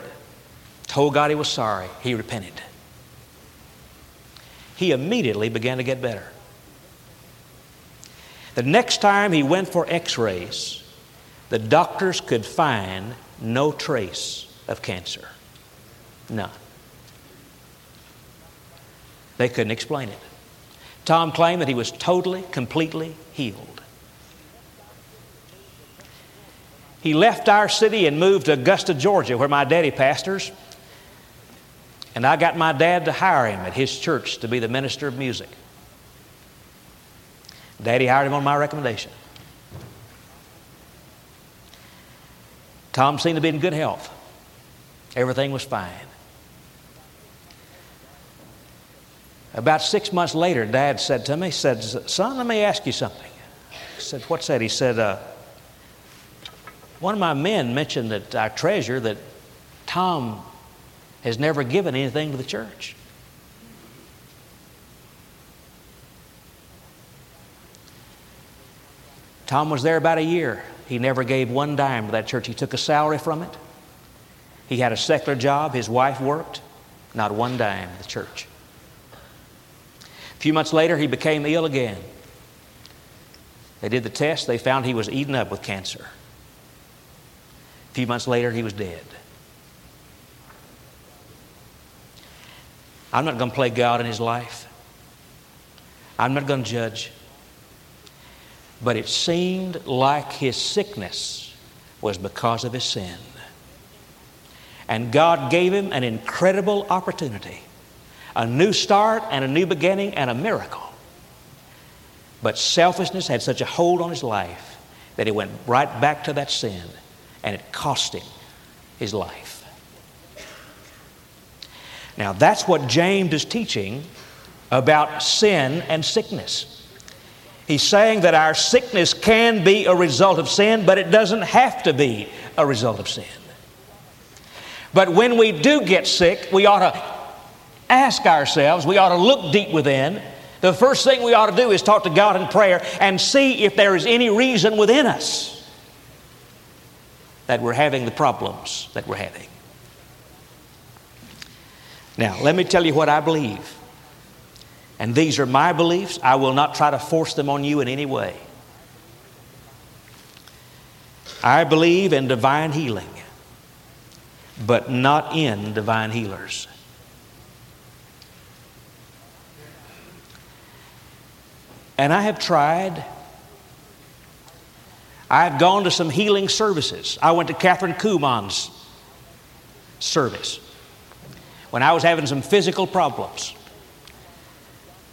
told 0.89 1.13
God 1.13 1.29
he 1.29 1.35
was 1.35 1.47
sorry. 1.47 1.87
He 2.01 2.13
repented. 2.15 2.61
He 4.75 4.91
immediately 4.91 5.47
began 5.47 5.77
to 5.77 5.83
get 5.83 6.01
better. 6.01 6.27
The 8.55 8.63
next 8.63 8.99
time 8.99 9.31
he 9.31 9.43
went 9.43 9.69
for 9.69 9.85
x 9.87 10.17
rays, 10.17 10.83
the 11.49 11.59
doctors 11.59 12.19
could 12.19 12.45
find 12.45 13.13
no 13.39 13.71
trace 13.71 14.51
of 14.67 14.81
cancer. 14.81 15.29
None. 16.29 16.49
They 19.37 19.47
couldn't 19.47 19.71
explain 19.71 20.09
it. 20.09 20.19
Tom 21.05 21.31
claimed 21.31 21.61
that 21.61 21.67
he 21.67 21.73
was 21.73 21.91
totally, 21.91 22.43
completely 22.51 23.15
healed. 23.31 23.81
He 27.01 27.13
left 27.13 27.47
our 27.47 27.69
city 27.69 28.05
and 28.05 28.19
moved 28.19 28.47
to 28.47 28.53
Augusta, 28.53 28.93
Georgia, 28.93 29.37
where 29.37 29.47
my 29.47 29.63
daddy 29.63 29.91
pastors. 29.91 30.51
And 32.15 32.25
I 32.25 32.35
got 32.35 32.57
my 32.57 32.73
dad 32.73 33.05
to 33.05 33.11
hire 33.11 33.47
him 33.47 33.59
at 33.59 33.73
his 33.73 33.97
church 33.97 34.39
to 34.39 34.47
be 34.47 34.59
the 34.59 34.67
minister 34.67 35.07
of 35.07 35.17
music. 35.17 35.49
Daddy 37.81 38.07
hired 38.07 38.27
him 38.27 38.33
on 38.33 38.43
my 38.43 38.57
recommendation. 38.57 39.11
Tom 42.91 43.19
seemed 43.19 43.37
to 43.37 43.41
be 43.41 43.49
in 43.49 43.59
good 43.59 43.73
health. 43.73 44.13
Everything 45.15 45.51
was 45.51 45.63
fine. 45.63 45.89
About 49.53 49.81
six 49.81 50.13
months 50.13 50.35
later, 50.35 50.65
Dad 50.65 50.99
said 50.99 51.25
to 51.27 51.37
me, 51.37 51.47
he 51.47 51.51
said, 51.51 51.81
Son, 52.09 52.37
let 52.37 52.45
me 52.45 52.61
ask 52.61 52.85
you 52.85 52.91
something. 52.91 53.31
I 53.71 53.99
said, 53.99 54.21
What's 54.23 54.47
that? 54.47 54.61
He 54.61 54.67
said, 54.67 54.99
uh, 54.99 55.17
One 56.99 57.13
of 57.13 57.19
my 57.19 57.33
men 57.33 57.73
mentioned 57.73 58.11
that 58.11 58.35
our 58.35 58.49
treasure, 58.49 58.99
that 58.99 59.17
Tom 59.85 60.43
has 61.23 61.37
never 61.37 61.63
given 61.63 61.95
anything 61.95 62.31
to 62.31 62.37
the 62.37 62.43
church. 62.43 62.95
Tom 69.47 69.69
was 69.69 69.81
there 69.81 69.97
about 69.97 70.19
a 70.19 70.23
year. 70.23 70.63
He 70.87 70.99
never 70.99 71.23
gave 71.23 71.49
one 71.49 71.75
dime 71.75 72.05
to 72.05 72.11
that 72.11 72.27
church. 72.27 72.45
He 72.45 72.53
took 72.53 72.73
a 72.73 72.77
salary 72.77 73.17
from 73.17 73.41
it. 73.41 73.57
He 74.67 74.77
had 74.77 74.91
a 74.91 74.97
secular 74.97 75.35
job. 75.37 75.73
His 75.73 75.89
wife 75.89 76.21
worked. 76.21 76.61
Not 77.15 77.31
one 77.31 77.57
dime 77.57 77.89
to 77.91 78.03
the 78.03 78.07
church. 78.07 78.47
A 80.03 80.39
few 80.39 80.53
months 80.53 80.71
later, 80.71 80.97
he 80.97 81.07
became 81.07 81.45
ill 81.45 81.65
again. 81.65 81.97
They 83.81 83.89
did 83.89 84.03
the 84.03 84.09
test, 84.09 84.45
they 84.45 84.57
found 84.57 84.85
he 84.85 84.93
was 84.93 85.09
eaten 85.09 85.35
up 85.35 85.51
with 85.51 85.61
cancer. 85.61 86.05
A 87.91 87.93
few 87.93 88.07
months 88.07 88.27
later, 88.27 88.51
he 88.51 88.61
was 88.61 88.73
dead. 88.73 89.03
I'm 93.11 93.25
not 93.25 93.37
going 93.37 93.49
to 93.49 93.55
play 93.55 93.69
God 93.69 93.99
in 93.99 94.05
his 94.05 94.19
life. 94.19 94.67
I'm 96.17 96.33
not 96.33 96.47
going 96.47 96.63
to 96.63 96.69
judge. 96.69 97.11
But 98.83 98.95
it 98.95 99.07
seemed 99.07 99.85
like 99.85 100.31
his 100.31 100.55
sickness 100.55 101.55
was 102.01 102.17
because 102.17 102.63
of 102.63 102.73
his 102.73 102.83
sin. 102.83 103.17
And 104.87 105.11
God 105.11 105.51
gave 105.51 105.73
him 105.73 105.91
an 105.93 106.03
incredible 106.03 106.87
opportunity 106.89 107.61
a 108.35 108.45
new 108.45 108.71
start 108.71 109.23
and 109.31 109.43
a 109.43 109.47
new 109.47 109.65
beginning 109.65 110.13
and 110.13 110.29
a 110.29 110.33
miracle. 110.33 110.93
But 112.41 112.57
selfishness 112.57 113.27
had 113.27 113.41
such 113.41 113.59
a 113.59 113.65
hold 113.65 114.01
on 114.01 114.09
his 114.11 114.23
life 114.23 114.77
that 115.17 115.27
he 115.27 115.31
went 115.31 115.51
right 115.67 115.99
back 115.99 116.23
to 116.25 116.33
that 116.33 116.49
sin 116.49 116.83
and 117.43 117.55
it 117.55 117.71
cost 117.71 118.13
him 118.13 118.25
his 118.97 119.13
life. 119.13 119.48
Now, 122.19 122.33
that's 122.33 122.67
what 122.67 122.87
James 122.87 123.33
is 123.33 123.45
teaching 123.45 124.03
about 124.69 125.23
sin 125.23 125.81
and 125.87 126.03
sickness. 126.03 126.85
He's 127.65 127.81
saying 127.81 128.21
that 128.21 128.33
our 128.33 128.53
sickness 128.53 129.13
can 129.13 129.63
be 129.63 129.85
a 129.85 129.95
result 129.95 130.37
of 130.37 130.49
sin, 130.49 130.85
but 130.85 130.97
it 130.97 131.11
doesn't 131.11 131.43
have 131.43 131.83
to 131.83 131.93
be 131.93 132.27
a 132.57 132.65
result 132.65 132.99
of 132.99 133.07
sin. 133.07 133.23
But 134.93 135.09
when 135.09 135.37
we 135.37 135.53
do 135.53 135.81
get 135.81 136.07
sick, 136.07 136.49
we 136.51 136.65
ought 136.65 136.91
to 136.91 137.03
ask 137.89 138.25
ourselves, 138.25 138.85
we 138.85 138.97
ought 138.97 139.09
to 139.09 139.17
look 139.17 139.53
deep 139.53 139.71
within. 139.71 140.21
The 140.61 140.73
first 140.73 141.05
thing 141.05 141.23
we 141.23 141.33
ought 141.33 141.51
to 141.51 141.55
do 141.55 141.71
is 141.71 141.81
talk 141.81 142.03
to 142.03 142.09
God 142.09 142.41
in 142.41 142.47
prayer 142.49 142.85
and 142.99 143.21
see 143.21 143.63
if 143.63 143.75
there 143.75 143.95
is 143.95 144.05
any 144.05 144.29
reason 144.29 144.77
within 144.77 145.05
us 145.05 145.55
that 147.47 147.61
we're 147.61 147.73
having 147.73 148.05
the 148.05 148.11
problems 148.11 148.89
that 148.93 149.07
we're 149.07 149.15
having. 149.15 149.47
Now, 152.19 152.37
let 152.41 152.53
me 152.53 152.65
tell 152.65 152.85
you 152.85 152.93
what 152.93 153.07
I 153.07 153.21
believe. 153.21 153.77
And 154.99 155.15
these 155.15 155.39
are 155.39 155.45
my 155.45 155.71
beliefs. 155.71 156.19
I 156.21 156.35
will 156.35 156.51
not 156.51 156.75
try 156.75 156.91
to 156.91 156.99
force 156.99 157.33
them 157.33 157.47
on 157.47 157.63
you 157.63 157.79
in 157.79 157.87
any 157.87 158.05
way. 158.05 158.35
I 161.41 161.63
believe 161.63 162.11
in 162.11 162.27
divine 162.27 162.73
healing, 162.73 163.07
but 164.67 164.91
not 164.91 165.33
in 165.33 165.73
divine 165.73 166.11
healers. 166.11 166.67
And 171.97 172.11
I 172.11 172.23
have 172.23 172.37
tried. 172.37 173.05
I've 175.29 175.57
gone 175.57 175.85
to 175.85 175.91
some 175.91 176.09
healing 176.09 176.49
services. 176.49 177.17
I 177.21 177.31
went 177.31 177.47
to 177.47 177.53
Kathryn 177.53 177.97
Kuhlman's 177.97 178.69
service 180.01 180.59
when 181.69 181.83
I 181.83 181.93
was 181.93 182.03
having 182.03 182.25
some 182.25 182.41
physical 182.41 182.87
problems. 182.87 183.53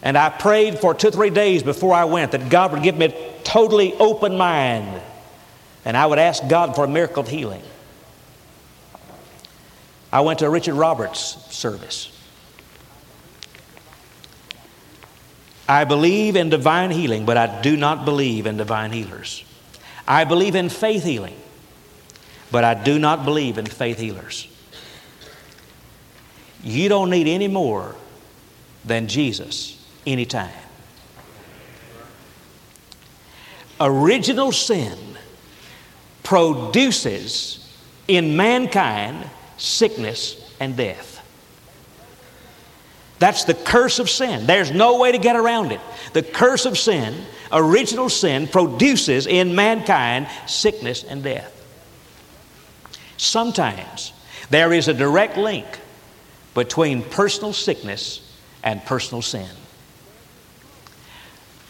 And 0.03 0.16
I 0.16 0.29
prayed 0.29 0.79
for 0.79 0.95
two 0.95 1.11
three 1.11 1.31
days 1.31 1.62
before 1.62 1.95
I 1.95 2.05
went 2.05 2.33
that 2.33 2.49
God 2.49 2.73
would 2.73 2.83
give 2.83 2.97
me 2.97 3.07
a 3.07 3.42
totally 3.42 3.95
open 3.95 4.37
mind. 4.37 5.01
And 5.85 5.97
I 5.97 6.07
would 6.07 6.19
ask 6.19 6.47
God 6.49 6.75
for 6.75 6.85
a 6.85 6.88
miracle 6.88 7.23
of 7.23 7.29
healing. 7.29 7.62
I 10.12 10.21
went 10.21 10.38
to 10.40 10.47
a 10.47 10.51
Richard 10.51 10.75
Roberts 10.75 11.21
service. 11.51 12.12
I 15.69 15.85
believe 15.85 16.37
in 16.37 16.49
divine 16.49 16.90
healing, 16.90 17.27
but 17.27 17.37
I 17.37 17.61
do 17.61 17.77
not 17.77 18.05
believe 18.05 18.47
in 18.47 18.57
divine 18.57 18.92
healers. 18.92 19.45
I 20.07 20.25
believe 20.25 20.55
in 20.55 20.69
faith 20.69 21.03
healing, 21.03 21.37
but 22.53 22.62
I 22.62 22.75
do 22.75 22.99
not 22.99 23.25
believe 23.25 23.59
in 23.59 23.66
faith 23.66 23.99
healers. 23.99 24.47
You 26.66 26.88
don't 26.88 27.11
need 27.11 27.29
any 27.29 27.46
more 27.46 27.94
than 28.85 29.07
Jesus 29.07 29.81
anytime. 30.05 30.50
Original 33.81 34.50
sin 34.50 34.98
produces 36.24 37.72
in 38.09 38.37
mankind 38.37 39.31
sickness 39.57 40.57
and 40.59 40.76
death. 40.76 41.24
That's 43.20 43.44
the 43.44 43.55
curse 43.55 44.00
of 44.00 44.11
sin. 44.11 44.48
There's 44.48 44.72
no 44.72 44.98
way 44.98 45.12
to 45.12 45.18
get 45.18 45.37
around 45.37 45.70
it. 45.70 45.81
The 46.14 46.24
curse 46.24 46.66
of 46.66 46.76
sin, 46.76 47.14
original 47.52 48.09
sin, 48.09 48.48
produces 48.48 49.29
in 49.29 49.55
mankind 49.55 50.26
sickness 50.48 51.05
and 51.05 51.22
death. 51.22 51.52
Sometimes 53.18 54.12
there 54.50 54.72
is 54.72 54.88
a 54.88 54.94
direct 54.94 55.37
link 55.37 55.66
between 56.57 57.03
personal 57.03 57.53
sickness 57.53 58.23
and 58.64 58.83
personal 58.87 59.21
sin. 59.21 59.51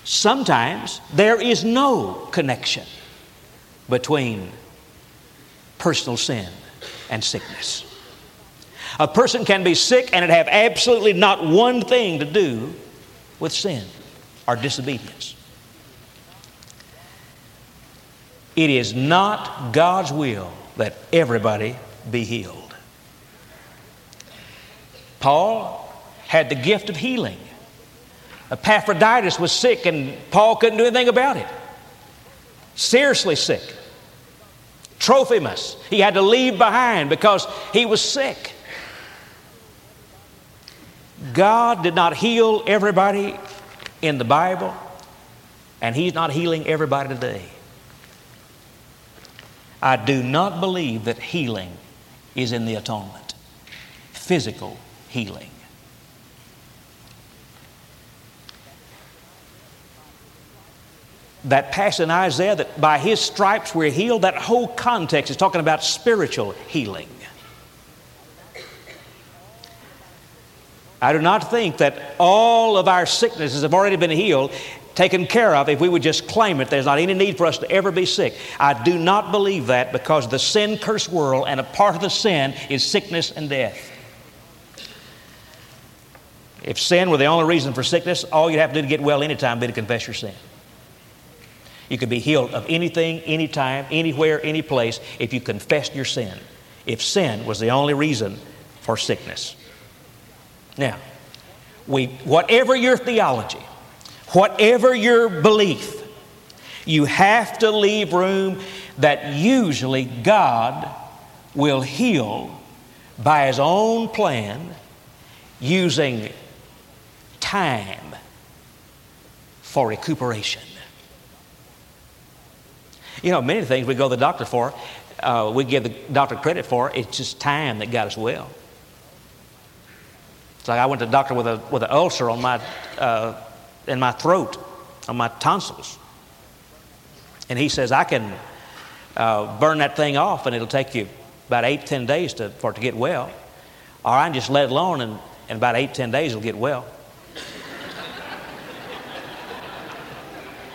Sometimes 0.05 1.01
there 1.13 1.41
is 1.43 1.65
no 1.65 2.29
connection 2.31 2.87
between 3.91 4.53
personal 5.79 6.17
sin 6.17 6.49
and 7.11 7.23
sickness. 7.23 7.85
A 9.01 9.09
person 9.09 9.45
can 9.45 9.65
be 9.65 9.75
sick 9.75 10.11
and 10.13 10.25
it 10.25 10.31
have 10.31 10.47
absolutely 10.49 11.13
not 11.13 11.45
one 11.45 11.83
thing 11.83 12.21
to 12.21 12.25
do 12.25 12.73
with 13.41 13.53
sin 13.53 13.85
or 14.47 14.55
disobedience. 14.55 15.35
It 18.55 18.71
is 18.71 18.95
not 18.95 19.73
God's 19.73 20.13
will 20.13 20.53
that 20.77 20.97
everybody 21.13 21.75
be 22.09 22.23
healed. 22.23 22.66
Paul 25.21 25.93
had 26.27 26.49
the 26.49 26.55
gift 26.55 26.91
of 26.91 26.97
healing. 26.97 27.39
Epaphroditus 28.51 29.39
was 29.39 29.53
sick 29.53 29.87
and 29.87 30.17
Paul 30.31 30.57
couldn't 30.57 30.79
do 30.79 30.85
anything 30.85 31.09
about 31.09 31.37
it. 31.37 31.47
Seriously 32.75 33.37
sick. 33.37 33.63
Trophimus, 34.99 35.77
he 35.91 36.01
had 36.01 36.15
to 36.15 36.23
leave 36.23 36.59
behind 36.59 37.11
because 37.11 37.47
he 37.73 37.87
was 37.87 38.01
sick. 38.01 38.53
God 41.33 41.83
did 41.83 41.95
not 41.95 42.17
heal 42.17 42.63
everybody 42.67 43.37
in 44.03 44.19
the 44.19 44.25
Bible, 44.25 44.75
and 45.81 45.95
He's 45.95 46.15
not 46.15 46.31
healing 46.31 46.67
everybody 46.67 47.09
today. 47.09 47.45
I 49.83 49.97
do 49.97 50.23
not 50.23 50.61
believe 50.61 51.05
that 51.05 51.19
healing 51.19 51.73
is 52.35 52.53
in 52.53 52.67
the 52.67 52.75
atonement, 52.75 53.35
physical 54.13 54.79
healing. 55.17 55.51
That 61.45 61.73
passage 61.73 62.05
in 62.05 62.11
Isaiah 62.11 62.55
that 62.57 62.79
by 62.79 62.99
his 62.99 63.19
stripes 63.19 63.75
we're 63.75 63.91
healed, 63.91 64.23
that 64.23 64.37
whole 64.37 64.69
context 64.69 65.31
is 65.31 65.39
talking 65.39 65.61
about 65.61 65.83
spiritual 65.83 66.53
healing. 66.69 67.09
I 71.01 71.15
do 71.15 71.23
not 71.23 71.51
think 71.51 71.79
that 71.79 71.99
all 72.19 72.77
of 72.77 72.87
our 72.87 73.07
sicknesses 73.07 73.63
have 73.63 73.73
already 73.73 73.97
been 73.97 74.11
healed, 74.11 74.53
taken 74.95 75.27
care 75.27 75.55
of, 75.55 75.71
if 75.71 75.81
we 75.81 75.89
would 75.89 76.03
just 76.03 76.29
claim 76.29 76.61
it. 76.61 76.69
There's 76.69 76.87
not 76.87 76.99
any 76.99 77.15
need 77.15 77.39
for 77.39 77.47
us 77.47 77.57
to 77.59 77.71
ever 77.71 77.91
be 77.91 78.05
sick. 78.05 78.35
I 78.61 78.83
do 78.83 78.99
not 78.99 79.31
believe 79.31 79.69
that 79.69 79.93
because 79.93 80.29
the 80.29 80.39
sin 80.39 80.77
cursed 80.77 81.11
world 81.11 81.47
and 81.49 81.59
a 81.59 81.65
part 81.65 81.95
of 81.95 82.03
the 82.03 82.11
sin 82.11 82.53
is 82.69 82.85
sickness 82.85 83.31
and 83.31 83.49
death. 83.49 83.93
If 86.67 86.81
sin 86.81 87.11
were 87.11 87.17
the 87.17 87.27
only 87.27 87.45
reason 87.45 87.73
for 87.73 87.85
sickness, 87.85 88.25
all 88.25 88.51
you'd 88.51 88.59
have 88.59 88.71
to 88.71 88.75
do 88.75 88.83
to 88.83 88.89
get 88.89 89.01
well 89.01 89.23
anytime 89.23 89.59
would 89.59 89.67
be 89.67 89.67
to 89.69 89.73
confess 89.73 90.07
your 90.07 90.15
sin. 90.15 90.35
You 91.89 91.97
could 91.97 92.09
be 92.09 92.19
healed 92.19 92.53
of 92.53 92.67
anything, 92.69 93.21
anytime, 93.21 93.87
anywhere, 93.93 94.45
any 94.45 94.63
place 94.63 94.99
if 95.21 95.33
you 95.33 95.41
confessed 95.41 95.95
your 95.95 96.05
sin. 96.05 96.37
If 96.85 97.01
sin 97.01 97.47
was 97.47 97.61
the 97.61 97.71
only 97.71 97.95
reason 97.95 98.39
for 98.81 98.97
sickness. 98.97 99.55
Now, 100.77 100.99
we, 101.87 102.07
whatever 102.25 102.75
your 102.75 102.97
theology, 102.97 103.65
whatever 104.33 104.93
your 104.93 105.29
belief, 105.29 106.03
you 106.85 107.05
have 107.05 107.61
to 107.61 107.71
leave 107.71 108.13
room 108.13 108.61
that 108.99 109.35
usually 109.35 110.05
God 110.05 110.89
will 111.55 111.81
heal 111.81 112.61
by 113.23 113.47
His 113.47 113.61
own 113.61 114.09
plan 114.09 114.75
using 115.61 116.33
time 117.47 118.17
for 119.63 119.87
recuperation. 119.87 120.63
You 123.23 123.31
know, 123.31 123.41
many 123.41 123.65
things 123.65 123.87
we 123.87 123.95
go 123.95 124.09
to 124.09 124.17
the 124.17 124.21
doctor 124.21 124.45
for, 124.45 124.75
uh, 125.21 125.53
we 125.55 125.63
give 125.63 125.85
the 125.85 125.95
doctor 126.13 126.35
credit 126.35 126.67
for, 126.67 126.91
it's 126.93 127.17
just 127.17 127.41
time 127.41 127.79
that 127.79 127.93
got 127.93 128.09
us 128.09 128.17
well. 128.17 128.51
It's 130.59 130.67
like 130.67 130.81
I 130.81 130.87
went 130.87 130.99
to 130.99 131.07
the 131.07 131.13
doctor 131.13 131.35
with, 131.35 131.47
a, 131.47 131.63
with 131.71 131.85
an 131.85 131.91
ulcer 131.93 132.29
on 132.29 132.43
my, 132.43 132.61
uh, 132.99 133.41
in 133.87 134.01
my 134.01 134.11
throat, 134.11 134.59
on 135.09 135.17
my 135.17 135.29
tonsils. 135.29 136.01
And 137.49 137.57
he 137.57 137.69
says, 137.69 137.93
I 137.93 138.03
can 138.03 138.35
uh, 139.17 139.61
burn 139.61 139.79
that 139.79 139.95
thing 139.95 140.17
off 140.17 140.47
and 140.47 140.57
it'll 140.57 140.67
take 140.67 140.97
you 140.97 141.09
about 141.47 141.65
eight, 141.65 141.87
ten 141.87 142.07
days 142.07 142.35
to, 142.35 142.51
for 142.51 142.73
it 142.73 142.75
to 142.75 142.81
get 142.81 142.97
well. 142.97 143.31
Or 144.05 144.11
I 144.11 144.27
can 144.27 144.35
just 144.35 144.51
let 144.51 144.65
it 144.65 144.71
alone 144.73 145.01
and 145.01 145.21
in 145.49 145.59
about 145.59 145.77
eight, 145.77 145.95
ten 145.95 146.11
days 146.11 146.33
it'll 146.33 146.43
get 146.43 146.57
well. 146.57 146.85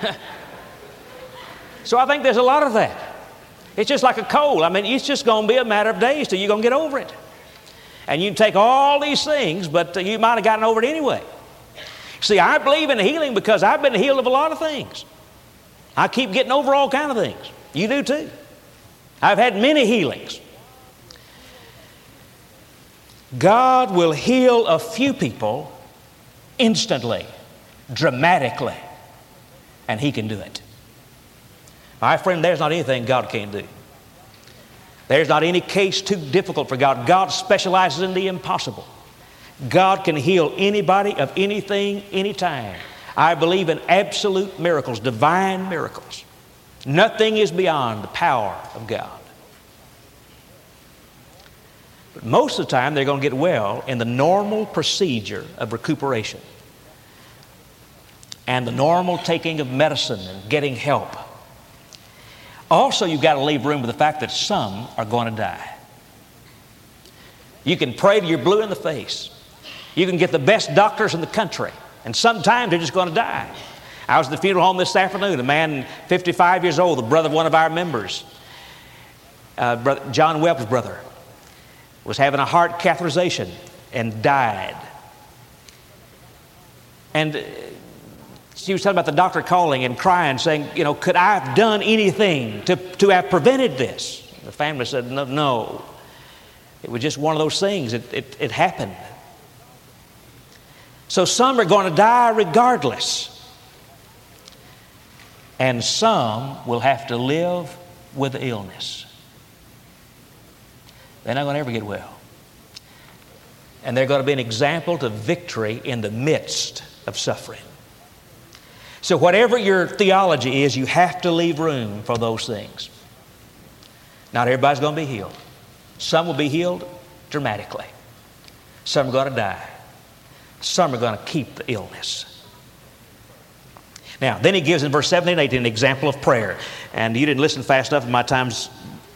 so 1.84 1.98
I 1.98 2.06
think 2.06 2.24
there's 2.24 2.38
a 2.38 2.44
lot 2.44 2.64
of 2.64 2.74
that. 2.74 2.98
It's 3.78 3.88
just 3.88 4.04
like 4.04 4.18
a 4.18 4.24
cold. 4.24 4.64
I 4.64 4.70
mean, 4.70 4.86
it's 4.86 5.06
just 5.06 5.26
going 5.26 5.48
to 5.48 5.54
be 5.54 5.58
a 5.58 5.66
matter 5.66 5.90
of 5.90 6.00
days 6.00 6.28
till 6.28 6.40
you're 6.40 6.48
going 6.48 6.62
to 6.62 6.66
get 6.66 6.74
over 6.74 7.00
it. 7.00 7.14
And 8.08 8.22
you 8.22 8.30
can 8.30 8.36
take 8.36 8.56
all 8.56 9.00
these 9.00 9.24
things, 9.24 9.68
but 9.68 9.96
you 10.04 10.20
might 10.20 10.36
have 10.36 10.44
gotten 10.44 10.66
over 10.66 10.84
it 10.84 10.88
anyway. 10.88 11.24
See, 12.20 12.40
I 12.40 12.58
believe 12.58 12.90
in 12.90 13.00
healing 13.00 13.34
because 13.34 13.64
I've 13.64 13.82
been 13.82 13.94
healed 13.94 14.20
of 14.20 14.26
a 14.26 14.30
lot 14.30 14.52
of 14.52 14.60
things. 14.60 15.06
I 15.96 16.08
keep 16.08 16.32
getting 16.32 16.52
over 16.52 16.74
all 16.74 16.90
kind 16.90 17.12
of 17.12 17.18
things. 17.18 17.52
You 17.74 17.88
do 17.88 18.04
too. 18.04 18.30
I've 19.22 19.38
had 19.38 19.56
many 19.56 19.86
healings. 19.86 20.40
God 23.38 23.92
will 23.92 24.12
heal 24.12 24.68
a 24.68 24.78
few 24.78 25.14
people 25.14 25.72
instantly, 26.58 27.26
dramatically, 27.94 28.76
and 29.92 30.00
He 30.00 30.14
can 30.14 30.30
do 30.30 30.40
it. 30.40 30.62
My 32.02 32.16
friend, 32.16 32.44
there's 32.44 32.60
not 32.60 32.72
anything 32.72 33.04
God 33.04 33.28
can't 33.30 33.52
do. 33.52 33.64
There's 35.10 35.28
not 35.28 35.44
any 35.44 35.60
case 35.60 36.02
too 36.02 36.16
difficult 36.16 36.70
for 36.70 36.78
God. 36.78 37.06
God 37.06 37.28
specializes 37.28 38.02
in 38.02 38.14
the 38.14 38.28
impossible. 38.28 38.88
God 39.68 40.06
can 40.06 40.16
heal 40.16 40.54
anybody 40.56 41.14
of 41.14 41.34
anything, 41.36 42.04
anytime. 42.14 42.80
I 43.18 43.36
believe 43.36 43.68
in 43.68 43.80
absolute 43.90 44.58
miracles, 44.60 45.02
divine 45.02 45.68
miracles. 45.68 46.24
Nothing 46.86 47.36
is 47.36 47.52
beyond 47.52 48.02
the 48.02 48.08
power 48.08 48.56
of 48.74 48.88
God. 48.88 49.20
But 52.14 52.24
most 52.24 52.60
of 52.60 52.66
the 52.66 52.72
time, 52.72 52.94
they're 52.94 53.04
going 53.04 53.20
to 53.20 53.30
get 53.30 53.38
well 53.38 53.84
in 53.88 53.98
the 53.98 54.06
normal 54.06 54.66
procedure 54.66 55.46
of 55.58 55.74
recuperation 55.74 56.40
and 58.48 58.68
the 58.68 58.72
normal 58.72 59.18
taking 59.18 59.60
of 59.60 59.70
medicine 59.70 60.20
and 60.20 60.50
getting 60.50 60.76
help. 60.76 61.16
Also, 62.70 63.06
you've 63.06 63.22
got 63.22 63.34
to 63.34 63.42
leave 63.42 63.66
room 63.66 63.82
for 63.82 63.88
the 63.88 63.94
fact 63.94 64.22
that 64.22 64.32
some 64.32 64.88
are 64.98 65.06
going 65.06 65.30
to 65.30 65.36
die. 65.36 65.76
You 67.64 67.78
can 67.78 67.94
pray 67.94 68.20
till 68.20 68.30
you're 68.30 68.38
blue 68.38 68.62
in 68.62 68.70
the 68.70 68.76
face. 68.76 69.30
You 69.94 70.08
can 70.08 70.18
get 70.18 70.32
the 70.32 70.40
best 70.40 70.74
doctors 70.74 71.14
in 71.14 71.22
the 71.22 71.28
country, 71.28 71.72
and 72.06 72.16
sometimes 72.16 72.70
they're 72.70 72.80
just 72.80 72.94
going 72.94 73.10
to 73.10 73.14
die. 73.14 73.54
I 74.08 74.18
was 74.18 74.28
at 74.28 74.32
the 74.32 74.38
funeral 74.38 74.66
home 74.66 74.78
this 74.78 74.96
afternoon. 74.96 75.40
A 75.40 75.44
man, 75.44 75.86
55 76.08 76.64
years 76.64 76.80
old, 76.80 76.98
the 76.98 77.04
brother 77.04 77.28
of 77.28 77.34
one 77.34 77.46
of 77.46 77.54
our 77.54 77.70
members, 77.70 78.24
uh, 79.58 79.76
brother, 79.76 80.02
John 80.12 80.42
Webb's 80.42 80.66
brother, 80.66 81.00
was 82.04 82.18
having 82.18 82.40
a 82.40 82.46
heart 82.46 82.80
catheterization 82.80 83.50
and 83.94 84.22
died. 84.22 84.76
And 87.14 87.44
she 88.62 88.74
was 88.74 88.84
talking 88.84 88.96
about 88.96 89.06
the 89.06 89.12
doctor 89.12 89.42
calling 89.42 89.84
and 89.84 89.98
crying, 89.98 90.38
saying, 90.38 90.68
You 90.76 90.84
know, 90.84 90.94
could 90.94 91.16
I 91.16 91.40
have 91.40 91.56
done 91.56 91.82
anything 91.82 92.64
to, 92.66 92.76
to 92.76 93.10
have 93.10 93.30
prevented 93.30 93.78
this? 93.78 94.22
The 94.44 94.52
family 94.52 94.86
said, 94.86 95.12
No, 95.12 95.26
no. 95.26 95.86
It 96.84 96.90
was 96.90 97.02
just 97.02 97.18
one 97.18 97.36
of 97.36 97.40
those 97.40 97.60
things. 97.60 97.94
It, 97.94 98.14
it, 98.14 98.38
it 98.40 98.52
happened. 98.52 98.96
So 101.08 101.26
some 101.26 101.60
are 101.60 101.66
going 101.66 101.90
to 101.90 101.96
die 101.96 102.30
regardless. 102.30 103.28
And 105.60 105.84
some 105.84 106.66
will 106.66 106.80
have 106.80 107.08
to 107.08 107.18
live 107.18 107.76
with 108.16 108.36
illness. 108.36 109.06
They're 111.24 111.36
not 111.36 111.44
going 111.44 111.54
to 111.56 111.60
ever 111.60 111.72
get 111.72 111.84
well. 111.84 112.18
And 113.84 113.96
they're 113.96 114.08
going 114.08 114.22
to 114.22 114.26
be 114.26 114.34
an 114.34 114.40
example 114.40 114.98
to 115.00 115.10
victory 115.10 115.82
in 115.84 116.02
the 116.02 116.12
midst 116.12 116.84
of 117.06 117.18
suffering. 117.18 117.62
So, 119.02 119.18
whatever 119.18 119.58
your 119.58 119.88
theology 119.88 120.64
is, 120.64 120.78
you 120.78 120.86
have 120.86 121.22
to 121.22 121.32
leave 121.32 121.60
room 121.60 122.04
for 122.04 122.18
those 122.18 122.46
things. 122.46 122.90
Not 124.34 124.48
everybody's 124.48 124.80
going 124.80 124.96
to 124.96 125.02
be 125.02 125.08
healed. 125.08 125.36
Some 125.98 126.28
will 126.28 126.34
be 126.34 126.50
healed 126.50 126.88
dramatically, 127.30 127.86
some 128.86 129.10
are 129.10 129.12
going 129.12 129.30
to 129.30 129.36
die, 129.36 129.70
some 130.62 130.94
are 130.94 131.00
going 131.00 131.18
to 131.18 131.24
keep 131.26 131.56
the 131.56 131.72
illness. 131.72 132.28
Now, 134.22 134.38
then 134.38 134.54
he 134.54 134.62
gives 134.62 134.84
in 134.84 134.92
verse 134.92 135.08
17 135.08 135.32
and 135.32 135.42
18 135.42 135.60
an 135.62 135.66
example 135.66 136.08
of 136.08 136.22
prayer. 136.22 136.60
And 136.94 137.18
you 137.18 137.26
didn't 137.26 137.42
listen 137.42 137.64
fast 137.64 137.92
enough, 137.92 138.08
my 138.08 138.22
time's 138.22 138.70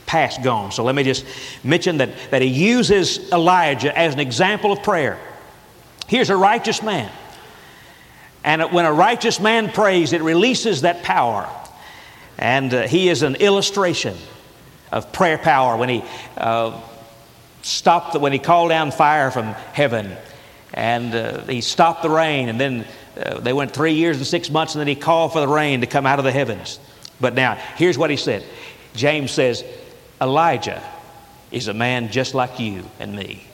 past 0.07 0.41
gone. 0.41 0.71
So 0.71 0.83
let 0.83 0.95
me 0.95 1.03
just 1.03 1.25
mention 1.63 1.97
that, 1.97 2.09
that 2.31 2.41
he 2.41 2.47
uses 2.47 3.31
Elijah 3.31 3.95
as 3.97 4.15
an 4.15 4.19
example 4.19 4.71
of 4.71 4.81
prayer. 4.81 5.19
Here's 6.07 6.31
a 6.31 6.35
righteous 6.35 6.81
man. 6.81 7.11
And 8.45 8.61
when 8.71 8.85
a 8.85 8.93
righteous 8.93 9.39
man 9.39 9.71
prays, 9.71 10.13
it 10.13 10.21
releases 10.21 10.81
that 10.81 11.01
power. 11.01 11.49
And 12.37 12.71
uh, 12.71 12.83
he 12.83 13.09
is 13.09 13.23
an 13.23 13.35
illustration 13.35 14.15
of 14.91 15.11
prayer 15.11 15.39
power 15.39 15.75
when 15.75 15.89
he 15.89 16.03
uh, 16.37 16.79
stopped, 17.63 18.13
the, 18.13 18.19
when 18.19 18.31
he 18.31 18.37
called 18.37 18.69
down 18.69 18.91
fire 18.91 19.31
from 19.31 19.45
heaven 19.73 20.15
and 20.75 21.15
uh, 21.15 21.41
he 21.45 21.61
stopped 21.61 22.03
the 22.03 22.09
rain 22.09 22.47
and 22.47 22.59
then 22.59 22.85
uh, 23.17 23.39
they 23.39 23.51
went 23.51 23.71
three 23.71 23.93
years 23.93 24.17
and 24.17 24.27
six 24.27 24.51
months 24.51 24.75
and 24.75 24.79
then 24.79 24.87
he 24.87 24.95
called 24.95 25.33
for 25.33 25.39
the 25.39 25.47
rain 25.47 25.81
to 25.81 25.87
come 25.87 26.05
out 26.05 26.19
of 26.19 26.25
the 26.25 26.31
heavens. 26.31 26.79
But 27.19 27.33
now, 27.33 27.55
here's 27.77 27.97
what 27.97 28.11
he 28.11 28.17
said 28.17 28.45
James 28.93 29.31
says, 29.31 29.63
Elijah 30.21 30.83
is 31.51 31.67
a 31.67 31.73
man 31.73 32.11
just 32.11 32.35
like 32.35 32.59
you 32.59 32.83
and 32.99 33.15
me. 33.15 33.47